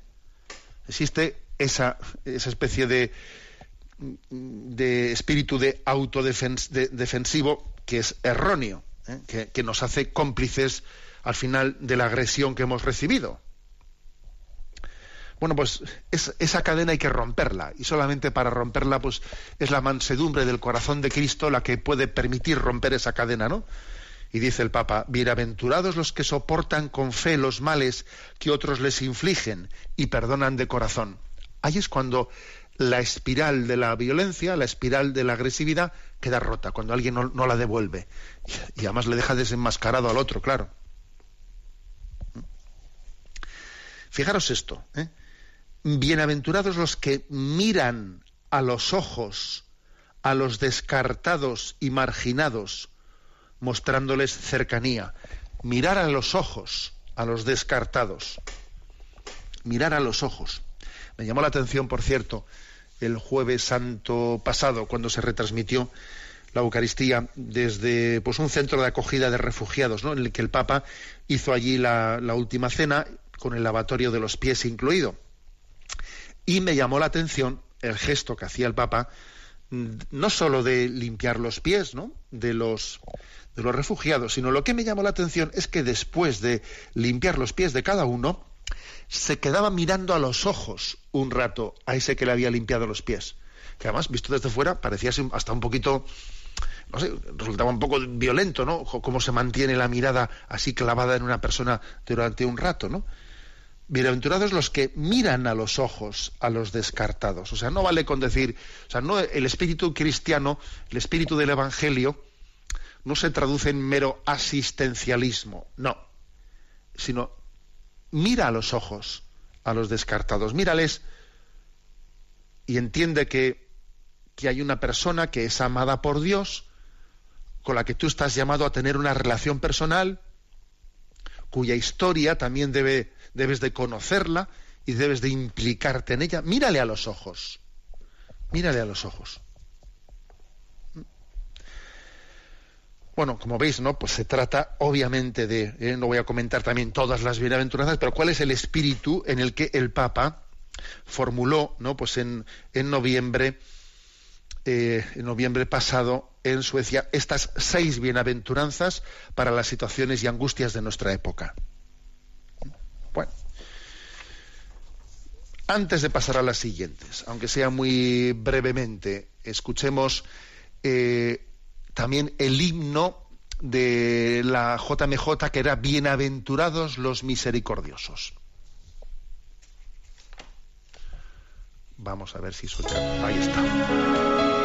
Existe 0.89 1.37
esa, 1.59 1.99
esa 2.24 2.49
especie 2.49 2.87
de, 2.87 3.12
de 4.31 5.12
espíritu 5.12 5.59
de 5.59 5.83
autodefensivo 5.85 7.74
que 7.85 7.99
es 7.99 8.16
erróneo, 8.22 8.83
¿eh? 9.09 9.49
que, 9.53 9.62
nos 9.62 9.83
hace 9.83 10.12
cómplices 10.12 10.83
al 11.27 11.35
final 11.35 11.77
de 11.81 11.97
la 11.97 12.07
agresión 12.07 12.55
que 12.55 12.62
hemos 12.62 12.85
recibido. 12.85 13.41
Bueno, 15.41 15.57
pues 15.57 15.83
esa 16.12 16.62
cadena 16.62 16.93
hay 16.93 16.99
que 16.99 17.09
romperla 17.09 17.72
y 17.77 17.83
solamente 17.83 18.31
para 18.31 18.49
romperla 18.49 19.01
pues 19.01 19.22
es 19.59 19.72
la 19.72 19.81
mansedumbre 19.81 20.47
del 20.47 20.61
corazón 20.61 21.03
de 21.03 21.11
Cristo 21.11 21.51
la 21.51 21.64
que 21.64 21.79
puede 21.79 22.07
permitir 22.07 22.59
romper 22.59 22.95
esa 22.95 23.12
cadena, 23.12 23.49
¿no? 23.49 23.64
Y 24.33 24.39
dice 24.39 24.62
el 24.62 24.70
Papa, 24.70 25.05
bienaventurados 25.09 25.97
los 25.97 26.12
que 26.12 26.22
soportan 26.22 26.89
con 26.89 27.12
fe 27.12 27.37
los 27.37 27.61
males 27.61 28.07
que 28.39 28.53
otros 28.53 28.79
les 28.79 29.03
infligen 29.03 29.68
y 29.97 30.07
perdonan 30.07 30.57
de 30.57 30.68
corazón. 30.68 31.18
Ahí 31.61 31.77
es 31.77 31.89
cuando 31.89 32.31
la 32.77 33.01
espiral 33.01 33.66
de 33.66 33.77
la 33.77 33.97
violencia, 33.97 34.55
la 34.55 34.64
espiral 34.64 35.12
de 35.12 35.24
la 35.24 35.33
agresividad 35.33 35.93
queda 36.20 36.39
rota, 36.39 36.70
cuando 36.70 36.95
alguien 36.95 37.14
no, 37.14 37.47
la 37.47 37.57
devuelve. 37.57 38.07
Y, 38.77 38.85
además 38.85 39.07
le 39.07 39.16
deja 39.16 39.35
desenmascarado 39.35 40.09
al 40.09 40.18
otro, 40.18 40.41
claro. 40.41 40.70
Fijaros 44.16 44.50
esto. 44.50 44.82
¿eh? 44.94 45.10
Bienaventurados 45.82 46.76
los 46.76 46.96
que 46.96 47.26
miran 47.28 48.24
a 48.48 48.62
los 48.62 48.94
ojos 48.94 49.66
a 50.22 50.34
los 50.34 50.58
descartados 50.58 51.76
y 51.80 51.90
marginados, 51.90 52.88
mostrándoles 53.60 54.32
cercanía. 54.32 55.12
Mirar 55.62 55.98
a 55.98 56.08
los 56.08 56.34
ojos 56.34 56.94
a 57.14 57.26
los 57.26 57.44
descartados. 57.44 58.40
Mirar 59.64 59.92
a 59.92 60.00
los 60.00 60.22
ojos. 60.22 60.62
Me 61.18 61.26
llamó 61.26 61.42
la 61.42 61.48
atención, 61.48 61.86
por 61.86 62.00
cierto, 62.00 62.46
el 63.02 63.18
jueves 63.18 63.64
santo 63.64 64.40
pasado, 64.42 64.86
cuando 64.86 65.10
se 65.10 65.20
retransmitió 65.20 65.90
la 66.56 66.62
Eucaristía 66.62 67.28
desde 67.34 68.22
pues, 68.22 68.38
un 68.38 68.48
centro 68.48 68.80
de 68.80 68.88
acogida 68.88 69.30
de 69.30 69.36
refugiados, 69.36 70.02
¿no? 70.04 70.14
en 70.14 70.20
el 70.20 70.32
que 70.32 70.40
el 70.40 70.48
Papa 70.48 70.84
hizo 71.28 71.52
allí 71.52 71.76
la, 71.76 72.18
última 72.34 72.70
cena, 72.70 73.06
con 73.39 73.55
el 73.55 73.62
lavatorio 73.62 74.11
de 74.11 74.20
los 74.20 74.37
pies 74.37 74.64
incluido. 74.64 75.14
Y 76.45 76.61
me 76.61 76.76
llamó 76.76 76.99
la 76.99 77.07
atención 77.07 77.61
el 77.82 77.97
gesto 77.97 78.37
que 78.37 78.45
hacía 78.45 78.66
el 78.66 78.74
Papa, 78.74 79.09
mm, 79.70 79.87
no 80.11 80.30
solo 80.30 80.62
de 80.62 80.89
limpiar 80.89 81.39
los 81.39 81.61
pies 81.61 81.95
¿no? 81.95 82.12
de, 82.30 82.55
los, 82.55 83.01
de 83.55 83.62
los 83.62 83.74
refugiados, 83.74 84.34
sino 84.34 84.51
lo 84.51 84.64
que 84.64 84.74
me 84.74 84.84
llamó 84.84 85.03
la 85.03 85.11
atención 85.11 85.51
es 85.55 85.68
que 85.68 85.82
después 85.82 86.41
de 86.41 86.62
limpiar 86.95 87.39
los 87.39 87.53
pies 87.53 87.72
de 87.72 87.82
cada 87.82 88.05
uno, 88.05 88.45
se 89.09 89.39
quedaba 89.39 89.70
mirando 89.70 90.14
a 90.14 90.18
los 90.18 90.47
ojos 90.47 90.99
un 91.12 91.30
rato 91.30 91.74
a 91.87 91.95
ese 91.95 92.16
que 92.16 92.26
le 92.26 92.32
había 92.32 92.51
limpiado 92.51 92.87
los 92.87 93.03
pies. 93.03 93.37
Que 93.78 93.89
además, 93.89 94.09
visto 94.11 94.32
desde 94.32 94.51
fuera, 94.51 94.80
parecía 94.80 95.11
hasta 95.32 95.53
un 95.53 95.61
poquito, 95.61 96.05
no 96.93 96.99
sé, 96.99 97.12
resultaba 97.37 97.70
un 97.70 97.78
poco 97.78 98.01
violento, 98.01 98.64
¿no? 98.64 98.84
Cómo 98.84 99.20
se 99.20 99.32
mantiene 99.32 99.76
la 99.76 99.89
mirada 99.89 100.30
así 100.49 100.74
clavada 100.74 101.14
en 101.14 101.22
una 101.22 101.41
persona 101.41 101.80
durante 102.07 102.45
un 102.45 102.57
rato, 102.57 102.89
¿no? 102.89 103.05
Bienaventurados 103.89 104.53
los 104.53 104.68
que 104.68 104.93
miran 104.97 105.47
a 105.47 105.55
los 105.55 105.78
ojos 105.78 106.32
a 106.41 106.51
los 106.51 106.72
descartados. 106.72 107.53
O 107.53 107.57
sea, 107.57 107.70
no 107.70 107.82
vale 107.82 108.05
con 108.05 108.18
decir, 108.18 108.57
o 108.89 108.91
sea, 108.91 109.01
no 109.01 109.20
el 109.20 109.47
espíritu 109.47 109.95
cristiano, 109.95 110.59
el 110.91 110.97
espíritu 110.97 111.37
del 111.37 111.51
evangelio, 111.51 112.20
no 113.05 113.14
se 113.14 113.30
traduce 113.30 113.70
en 113.70 113.80
mero 113.80 114.20
asistencialismo, 114.26 115.68
no, 115.76 115.97
sino 116.97 117.30
mira 118.11 118.49
a 118.49 118.51
los 118.51 118.74
ojos 118.74 119.22
a 119.62 119.74
los 119.74 119.89
descartados, 119.89 120.55
mírales 120.55 121.03
y 122.66 122.78
entiende 122.78 123.28
que, 123.28 123.68
que 124.34 124.49
hay 124.49 124.61
una 124.61 124.80
persona 124.80 125.30
que 125.30 125.45
es 125.45 125.61
amada 125.61 126.03
por 126.03 126.20
Dios, 126.20 126.64
con 127.62 127.76
la 127.76 127.84
que 127.84 127.95
tú 127.95 128.07
estás 128.07 128.34
llamado 128.34 128.64
a 128.64 128.72
tener 128.72 128.97
una 128.97 129.14
relación 129.14 129.61
personal, 129.61 130.20
cuya 131.51 131.74
historia 131.74 132.39
también 132.39 132.72
debe, 132.72 133.12
debes 133.37 133.61
de 133.61 133.72
conocerla 133.72 134.49
y 134.84 134.93
debes 134.95 135.20
de 135.20 135.28
implicarte 135.28 136.14
en 136.14 136.22
ella. 136.22 136.43
Mírale 136.43 136.80
a 136.80 136.84
los 136.84 137.07
ojos, 137.07 137.61
mírale 138.53 138.80
a 138.80 138.84
los 138.84 139.05
ojos. 139.05 139.41
Bueno, 143.14 143.39
como 143.39 143.57
veis, 143.57 143.80
¿no? 143.80 143.99
Pues 143.99 144.12
se 144.12 144.26
trata 144.26 144.76
obviamente 144.78 145.47
de, 145.47 145.74
eh, 145.80 145.97
no 145.97 146.07
voy 146.07 146.18
a 146.18 146.24
comentar 146.24 146.62
también 146.62 146.93
todas 146.93 147.22
las 147.22 147.39
bienaventuranzas, 147.39 147.97
pero 147.97 148.12
cuál 148.12 148.28
es 148.28 148.41
el 148.43 148.51
espíritu 148.51 149.22
en 149.26 149.39
el 149.39 149.55
que 149.55 149.70
el 149.72 149.91
Papa 149.91 150.43
formuló, 151.07 151.76
¿no? 151.78 151.97
Pues 151.97 152.18
en, 152.18 152.45
en 152.74 152.91
noviembre, 152.91 153.59
eh, 154.66 155.03
en 155.14 155.24
noviembre 155.24 155.64
pasado 155.64 156.30
en 156.45 156.62
Suecia, 156.62 157.09
estas 157.12 157.51
seis 157.57 158.01
bienaventuranzas 158.01 159.03
para 159.34 159.51
las 159.51 159.66
situaciones 159.66 160.22
y 160.22 160.26
angustias 160.26 160.74
de 160.74 160.82
nuestra 160.82 161.14
época. 161.14 161.55
Antes 165.68 166.02
de 166.02 166.10
pasar 166.10 166.36
a 166.36 166.42
las 166.42 166.58
siguientes, 166.58 167.24
aunque 167.26 167.48
sea 167.48 167.70
muy 167.70 168.32
brevemente, 168.32 169.28
escuchemos 169.42 170.24
eh, 170.82 171.44
también 171.92 172.34
el 172.38 172.60
himno 172.60 173.26
de 173.60 174.42
la 174.44 174.76
JMJ 174.76 175.50
que 175.50 175.58
era 175.58 175.74
Bienaventurados 175.74 176.98
los 176.98 177.24
misericordiosos. 177.24 178.34
Vamos 181.96 182.36
a 182.36 182.40
ver 182.40 182.54
si 182.54 182.68
suena. 182.68 183.26
Ahí 183.26 183.38
está. 183.38 184.55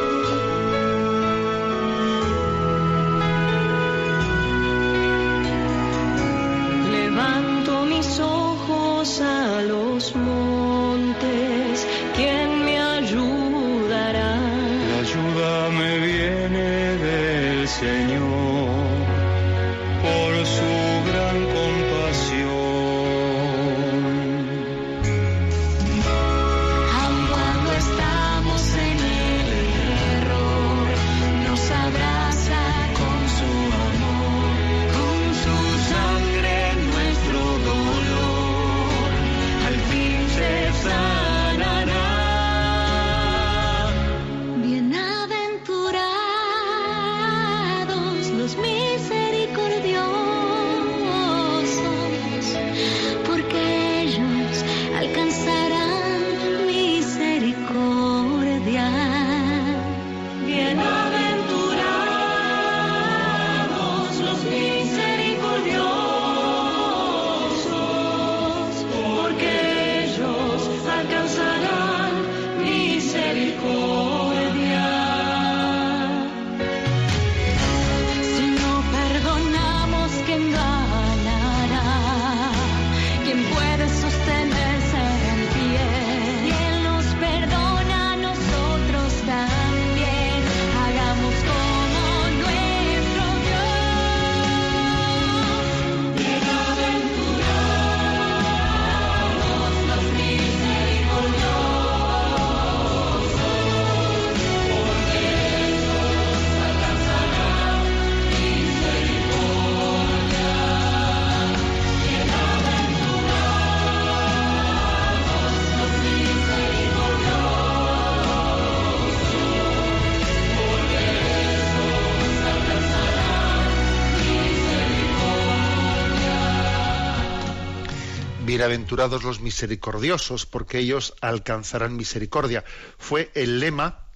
Bienaventurados 128.51 129.23
los 129.23 129.39
misericordiosos, 129.39 130.45
porque 130.45 130.79
ellos 130.79 131.13
alcanzarán 131.21 131.95
misericordia. 131.95 132.65
Fue 132.97 133.31
el 133.33 133.61
lema 133.61 134.07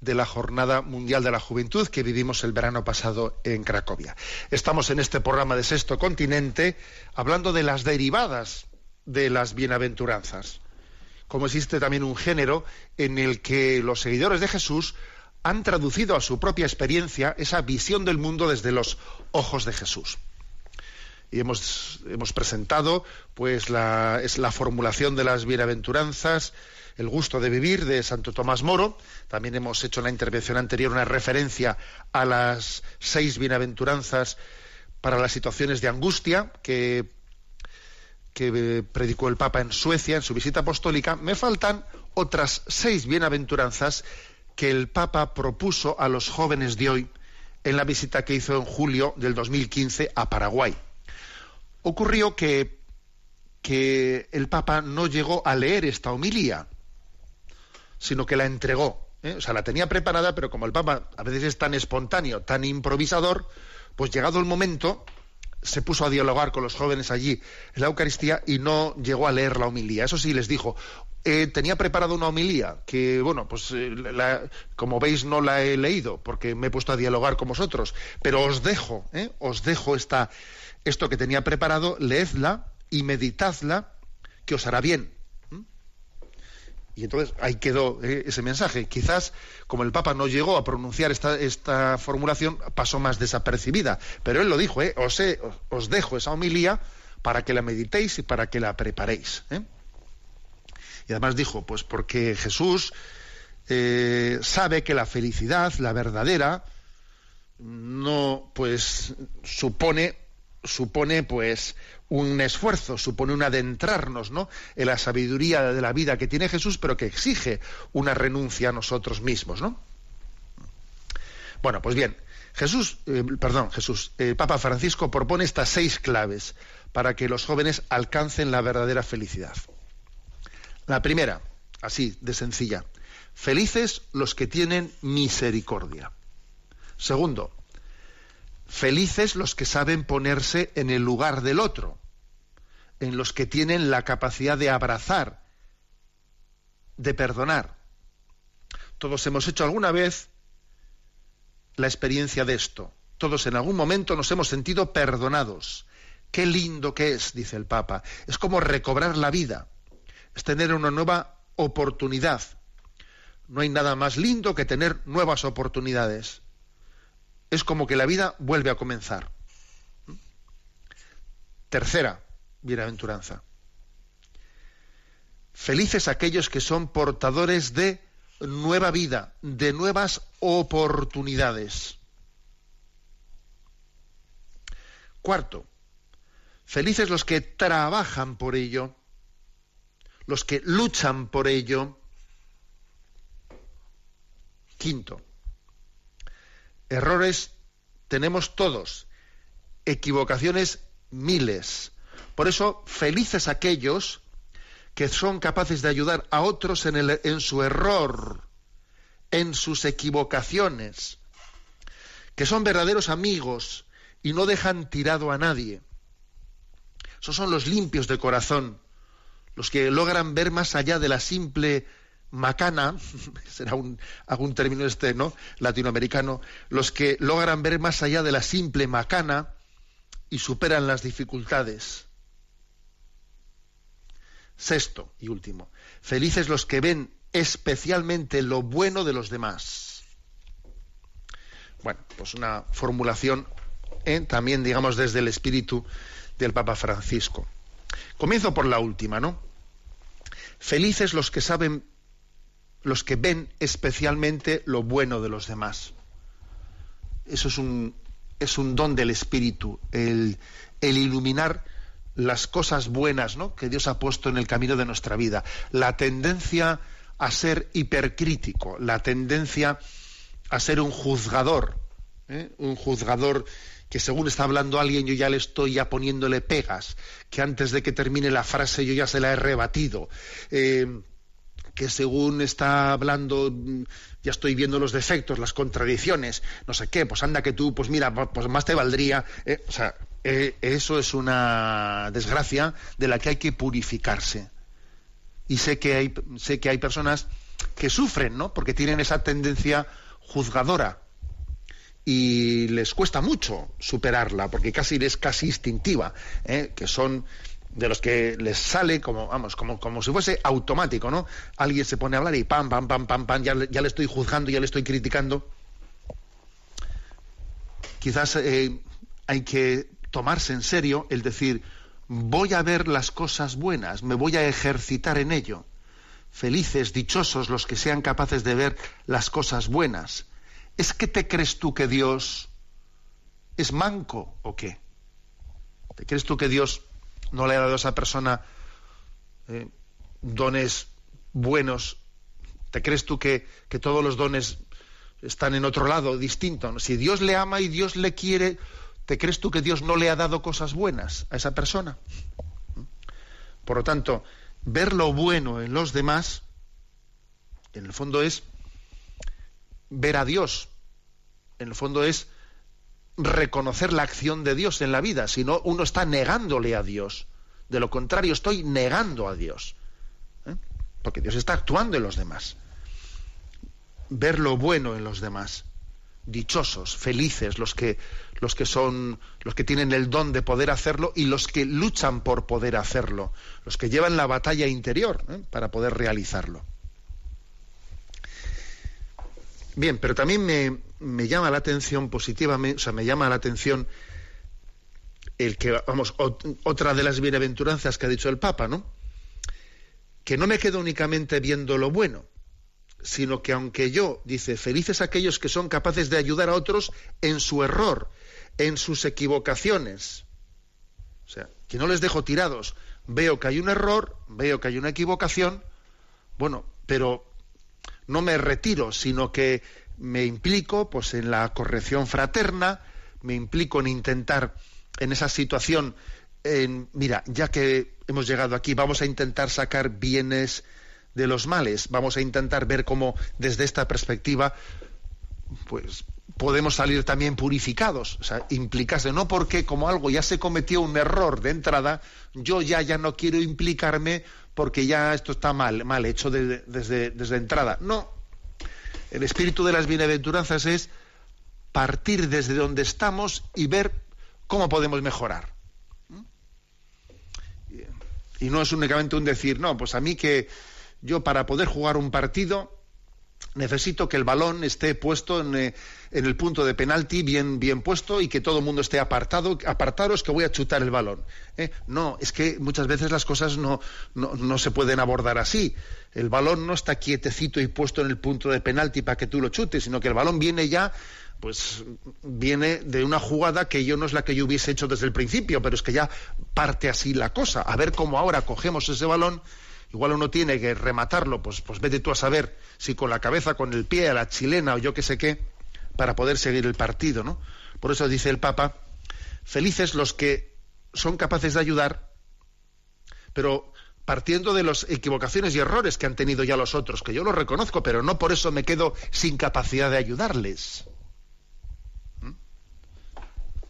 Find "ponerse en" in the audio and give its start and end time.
140.04-140.90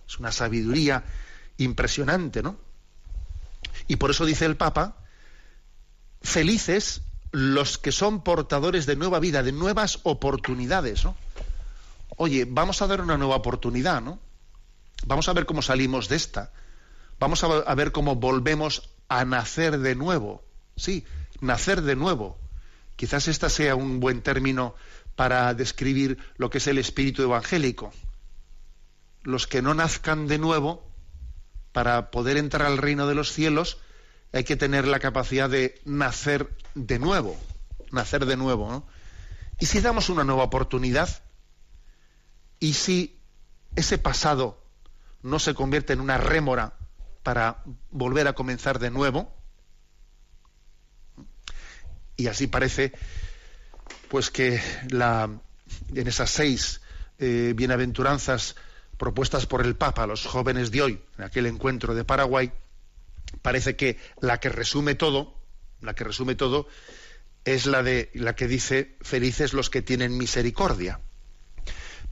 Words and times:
Es 0.08 0.18
una 0.18 0.32
sabiduría 0.32 1.04
impresionante, 1.58 2.42
¿no? 2.42 2.56
Y 3.88 3.96
por 3.96 4.10
eso 4.10 4.24
dice 4.24 4.46
el 4.46 4.56
Papa, 4.56 5.03
felices 6.24 7.02
los 7.30 7.78
que 7.78 7.92
son 7.92 8.22
portadores 8.22 8.86
de 8.86 8.96
nueva 8.96 9.20
vida, 9.20 9.42
de 9.42 9.52
nuevas 9.52 10.00
oportunidades, 10.02 11.04
¿no? 11.04 11.16
Oye, 12.16 12.46
vamos 12.48 12.80
a 12.80 12.86
dar 12.86 13.00
una 13.00 13.18
nueva 13.18 13.36
oportunidad, 13.36 14.00
¿no? 14.00 14.18
Vamos 15.06 15.28
a 15.28 15.32
ver 15.32 15.46
cómo 15.46 15.62
salimos 15.62 16.08
de 16.08 16.16
esta. 16.16 16.52
Vamos 17.18 17.44
a, 17.44 17.74
ver 17.74 17.92
cómo 17.92 18.16
volvemos 18.16 18.88
a 19.08 19.24
nacer 19.24 19.78
de 19.78 19.94
nuevo. 19.94 20.42
Sí, 20.76 21.04
nacer 21.40 21.82
de 21.82 21.96
nuevo. 21.96 22.38
Quizás 22.96 23.28
esta 23.28 23.48
sea 23.48 23.74
un 23.74 24.00
buen 24.00 24.22
término 24.22 24.74
para 25.16 25.52
describir 25.54 26.18
lo 26.36 26.50
que 26.50 26.58
es 26.58 26.66
el 26.66 26.78
espíritu 26.78 27.22
evangélico. 27.22 27.92
Los 29.22 29.46
que 29.46 29.62
no 29.62 29.74
nazcan 29.74 30.26
de 30.28 30.38
nuevo, 30.38 30.88
para 31.72 32.10
poder 32.10 32.36
entrar 32.36 32.66
al 32.68 32.78
reino 32.78 33.06
de 33.06 33.14
los 33.14 33.32
cielos, 33.32 33.78
hay 34.34 34.42
que 34.42 34.56
tener 34.56 34.88
la 34.88 34.98
capacidad 34.98 35.48
de 35.48 35.80
nacer 35.84 36.50
de 36.74 36.98
nuevo, 36.98 37.36
nacer 37.92 38.26
de 38.26 38.36
nuevo. 38.36 38.84
Y 39.60 39.66
si 39.66 39.80
damos 39.80 40.08
una 40.08 40.24
nueva 40.24 40.42
oportunidad, 40.42 41.08
y 42.58 42.72
si 42.72 43.20
ese 43.76 43.96
pasado 43.96 44.60
no 45.22 45.38
se 45.38 45.54
convierte 45.54 45.92
en 45.92 46.00
una 46.00 46.18
rémora 46.18 46.74
para 47.22 47.62
volver 47.92 48.26
a 48.26 48.32
comenzar 48.32 48.80
de 48.80 48.90
nuevo, 48.90 49.32
y 52.16 52.26
así 52.26 52.48
parece, 52.48 52.92
pues 54.08 54.30
que 54.30 54.60
la, 54.90 55.30
en 55.94 56.08
esas 56.08 56.30
seis 56.30 56.80
eh, 57.20 57.52
bienaventuranzas 57.54 58.56
propuestas 58.98 59.46
por 59.46 59.64
el 59.64 59.76
Papa 59.76 60.02
a 60.02 60.06
los 60.08 60.26
jóvenes 60.26 60.72
de 60.72 60.82
hoy, 60.82 61.02
en 61.18 61.24
aquel 61.24 61.46
encuentro 61.46 61.94
de 61.94 62.04
Paraguay, 62.04 62.52
parece 63.42 63.76
que 63.76 63.98
la 64.20 64.40
que 64.40 64.48
resume 64.48 64.94
todo, 64.94 65.38
la 65.80 65.94
que 65.94 66.04
resume 66.04 66.34
todo, 66.34 66.66
es 67.44 67.66
la 67.66 67.82
de 67.82 68.10
la 68.14 68.34
que 68.34 68.48
dice 68.48 68.96
felices 69.02 69.52
los 69.52 69.70
que 69.70 69.82
tienen 69.82 70.16
misericordia. 70.16 71.00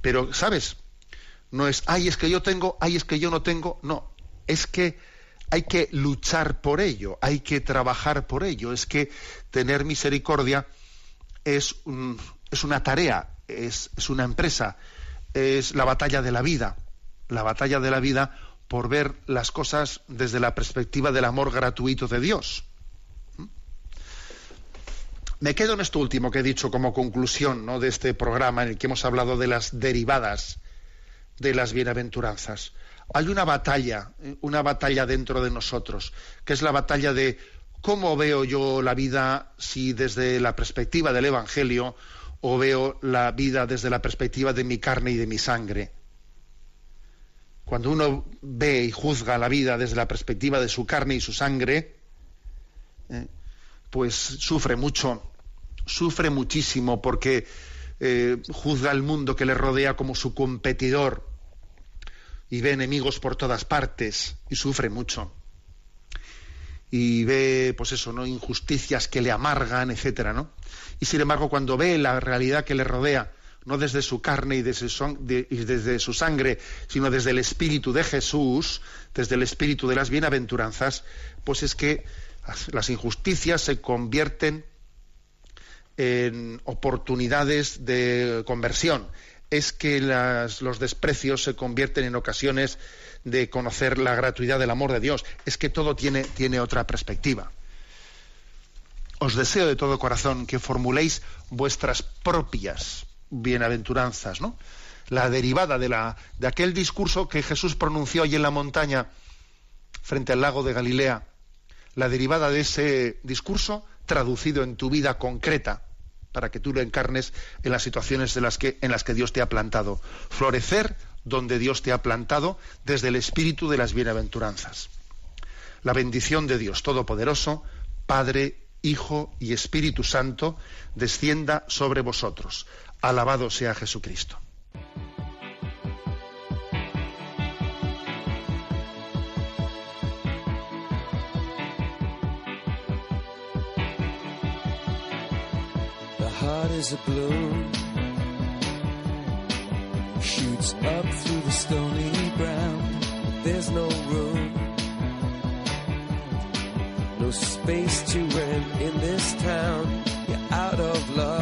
Pero, 0.00 0.32
¿sabes? 0.34 0.76
No 1.50 1.68
es, 1.68 1.82
ay, 1.86 2.08
es 2.08 2.16
que 2.16 2.30
yo 2.30 2.42
tengo, 2.42 2.76
ay, 2.80 2.96
es 2.96 3.04
que 3.04 3.18
yo 3.18 3.30
no 3.30 3.42
tengo. 3.42 3.78
No. 3.82 4.12
es 4.46 4.66
que 4.66 4.98
hay 5.50 5.64
que 5.64 5.88
luchar 5.92 6.62
por 6.62 6.80
ello, 6.80 7.18
hay 7.20 7.40
que 7.40 7.60
trabajar 7.60 8.26
por 8.26 8.42
ello, 8.42 8.72
es 8.72 8.86
que 8.86 9.10
tener 9.50 9.84
misericordia 9.84 10.66
es, 11.44 11.76
es 12.50 12.64
una 12.64 12.82
tarea, 12.82 13.36
es, 13.48 13.90
es 13.96 14.08
una 14.08 14.24
empresa, 14.24 14.78
es 15.34 15.74
la 15.74 15.84
batalla 15.84 16.22
de 16.22 16.32
la 16.32 16.40
vida, 16.40 16.76
la 17.28 17.42
batalla 17.42 17.80
de 17.80 17.90
la 17.90 18.00
vida 18.00 18.34
por 18.72 18.88
ver 18.88 19.12
las 19.26 19.50
cosas 19.50 20.00
desde 20.08 20.40
la 20.40 20.54
perspectiva 20.54 21.12
del 21.12 21.26
amor 21.26 21.52
gratuito 21.52 22.08
de 22.08 22.20
Dios. 22.20 22.64
¿Mm? 23.36 23.44
Me 25.40 25.54
quedo 25.54 25.74
en 25.74 25.82
esto 25.82 25.98
último 25.98 26.30
que 26.30 26.38
he 26.38 26.42
dicho 26.42 26.70
como 26.70 26.94
conclusión 26.94 27.66
¿no? 27.66 27.80
de 27.80 27.88
este 27.88 28.14
programa 28.14 28.62
en 28.62 28.70
el 28.70 28.78
que 28.78 28.86
hemos 28.86 29.04
hablado 29.04 29.36
de 29.36 29.46
las 29.46 29.78
derivadas 29.78 30.58
de 31.38 31.54
las 31.54 31.74
bienaventuranzas. 31.74 32.72
Hay 33.12 33.28
una 33.28 33.44
batalla, 33.44 34.12
¿eh? 34.22 34.36
una 34.40 34.62
batalla 34.62 35.04
dentro 35.04 35.44
de 35.44 35.50
nosotros, 35.50 36.14
que 36.46 36.54
es 36.54 36.62
la 36.62 36.70
batalla 36.70 37.12
de 37.12 37.36
cómo 37.82 38.16
veo 38.16 38.42
yo 38.42 38.80
la 38.80 38.94
vida 38.94 39.52
si 39.58 39.92
desde 39.92 40.40
la 40.40 40.56
perspectiva 40.56 41.12
del 41.12 41.26
Evangelio 41.26 41.94
o 42.40 42.56
veo 42.56 42.98
la 43.02 43.32
vida 43.32 43.66
desde 43.66 43.90
la 43.90 44.00
perspectiva 44.00 44.54
de 44.54 44.64
mi 44.64 44.78
carne 44.78 45.10
y 45.10 45.18
de 45.18 45.26
mi 45.26 45.36
sangre. 45.36 45.92
Cuando 47.64 47.90
uno 47.90 48.24
ve 48.42 48.84
y 48.84 48.90
juzga 48.90 49.38
la 49.38 49.48
vida 49.48 49.78
desde 49.78 49.96
la 49.96 50.08
perspectiva 50.08 50.60
de 50.60 50.68
su 50.68 50.84
carne 50.84 51.14
y 51.14 51.20
su 51.20 51.32
sangre, 51.32 51.96
¿eh? 53.08 53.26
pues 53.90 54.14
sufre 54.14 54.76
mucho, 54.76 55.22
sufre 55.86 56.30
muchísimo 56.30 57.00
porque 57.00 57.46
eh, 58.00 58.38
juzga 58.52 58.90
el 58.90 59.02
mundo 59.02 59.36
que 59.36 59.44
le 59.44 59.54
rodea 59.54 59.96
como 59.96 60.14
su 60.14 60.34
competidor 60.34 61.28
y 62.50 62.60
ve 62.60 62.72
enemigos 62.72 63.18
por 63.20 63.36
todas 63.36 63.64
partes 63.64 64.36
y 64.50 64.56
sufre 64.56 64.90
mucho. 64.90 65.32
Y 66.90 67.24
ve, 67.24 67.74
pues 67.76 67.92
eso, 67.92 68.12
¿no? 68.12 68.26
Injusticias 68.26 69.08
que 69.08 69.22
le 69.22 69.30
amargan, 69.30 69.90
etcétera, 69.90 70.34
¿no? 70.34 70.50
Y 71.00 71.06
sin 71.06 71.22
embargo, 71.22 71.48
cuando 71.48 71.78
ve 71.78 71.96
la 71.96 72.20
realidad 72.20 72.64
que 72.64 72.74
le 72.74 72.84
rodea, 72.84 73.32
no 73.64 73.78
desde 73.78 74.02
su 74.02 74.20
carne 74.20 74.56
y 74.56 74.62
desde 74.62 74.88
su, 75.98 76.12
sangre, 76.14 76.58
sino 76.88 77.10
desde 77.10 77.30
el 77.30 77.38
espíritu 77.38 77.92
de 77.92 78.04
Jesús, 78.04 78.80
desde 79.14 79.36
el 79.36 79.42
espíritu 79.42 79.88
de 79.88 79.94
las 79.94 80.10
bienaventuranzas, 80.10 81.04
pues 81.44 81.62
es 81.62 81.74
que 81.74 82.04
las 82.72 82.90
injusticias 82.90 83.62
se 83.62 83.80
convierten 83.80 84.64
en 85.96 86.60
oportunidades 86.64 87.84
de 87.84 88.42
conversión. 88.46 89.06
Es 89.50 89.72
que 89.72 90.00
los 90.00 90.78
desprecios 90.78 91.44
se 91.44 91.54
convierten 91.54 92.04
en 92.04 92.16
ocasiones 92.16 92.78
de 93.22 93.50
conocer 93.50 93.98
la 93.98 94.14
gratuidad 94.14 94.58
del 94.58 94.70
amor 94.70 94.92
de 94.92 95.00
Dios. 95.00 95.24
Es 95.44 95.58
que 95.58 95.68
todo 95.68 95.94
tiene, 95.94 96.24
tiene 96.24 96.58
otra 96.58 96.86
perspectiva. 96.86 97.52
Os 99.18 99.36
deseo 99.36 99.68
de 99.68 99.76
todo 99.76 100.00
corazón 100.00 100.46
que 100.46 100.58
formuléis 100.58 101.22
vuestras 101.50 102.02
propias 102.02 103.06
bienaventuranzas, 103.32 104.40
¿no? 104.40 104.56
La 105.08 105.28
derivada 105.30 105.78
de, 105.78 105.88
la, 105.88 106.16
de 106.38 106.46
aquel 106.46 106.72
discurso 106.74 107.28
que 107.28 107.42
Jesús 107.42 107.74
pronunció 107.74 108.22
allí 108.22 108.36
en 108.36 108.42
la 108.42 108.50
montaña 108.50 109.08
frente 110.02 110.32
al 110.32 110.40
lago 110.40 110.62
de 110.62 110.72
Galilea, 110.72 111.26
la 111.94 112.08
derivada 112.08 112.50
de 112.50 112.60
ese 112.60 113.20
discurso 113.22 113.84
traducido 114.06 114.62
en 114.62 114.76
tu 114.76 114.90
vida 114.90 115.18
concreta 115.18 115.82
para 116.32 116.50
que 116.50 116.60
tú 116.60 116.72
lo 116.72 116.80
encarnes 116.80 117.32
en 117.62 117.72
las 117.72 117.82
situaciones 117.82 118.34
las 118.36 118.58
que, 118.58 118.78
en 118.80 118.90
las 118.90 119.04
que 119.04 119.14
Dios 119.14 119.32
te 119.32 119.42
ha 119.42 119.48
plantado. 119.48 120.00
Florecer 120.30 120.96
donde 121.24 121.58
Dios 121.58 121.82
te 121.82 121.92
ha 121.92 122.02
plantado 122.02 122.58
desde 122.84 123.08
el 123.08 123.16
espíritu 123.16 123.68
de 123.68 123.76
las 123.76 123.92
bienaventuranzas. 123.92 124.88
La 125.82 125.92
bendición 125.92 126.46
de 126.46 126.58
Dios 126.58 126.82
Todopoderoso, 126.82 127.62
Padre, 128.06 128.58
Hijo 128.82 129.32
y 129.38 129.52
Espíritu 129.52 130.02
Santo, 130.02 130.56
descienda 130.94 131.64
sobre 131.68 132.00
vosotros. 132.00 132.66
Alabado 133.02 133.50
sea 133.50 133.66
Jesucristo. 133.74 134.36
The 146.18 146.28
heart 146.28 146.70
is 146.70 146.92
a 146.92 146.96
balloon, 147.04 147.72
shoots 150.20 150.74
up 150.74 151.04
through 151.04 151.40
the 151.40 151.50
stony 151.50 152.32
ground. 152.36 153.02
There's 153.42 153.68
no 153.70 153.88
room, 154.12 154.54
no 157.18 157.32
space 157.32 158.02
to 158.12 158.20
rent 158.20 158.80
in 158.80 159.00
this 159.00 159.34
town. 159.42 160.04
You're 160.28 160.38
out 160.52 160.78
of 160.78 161.16
luck. 161.16 161.41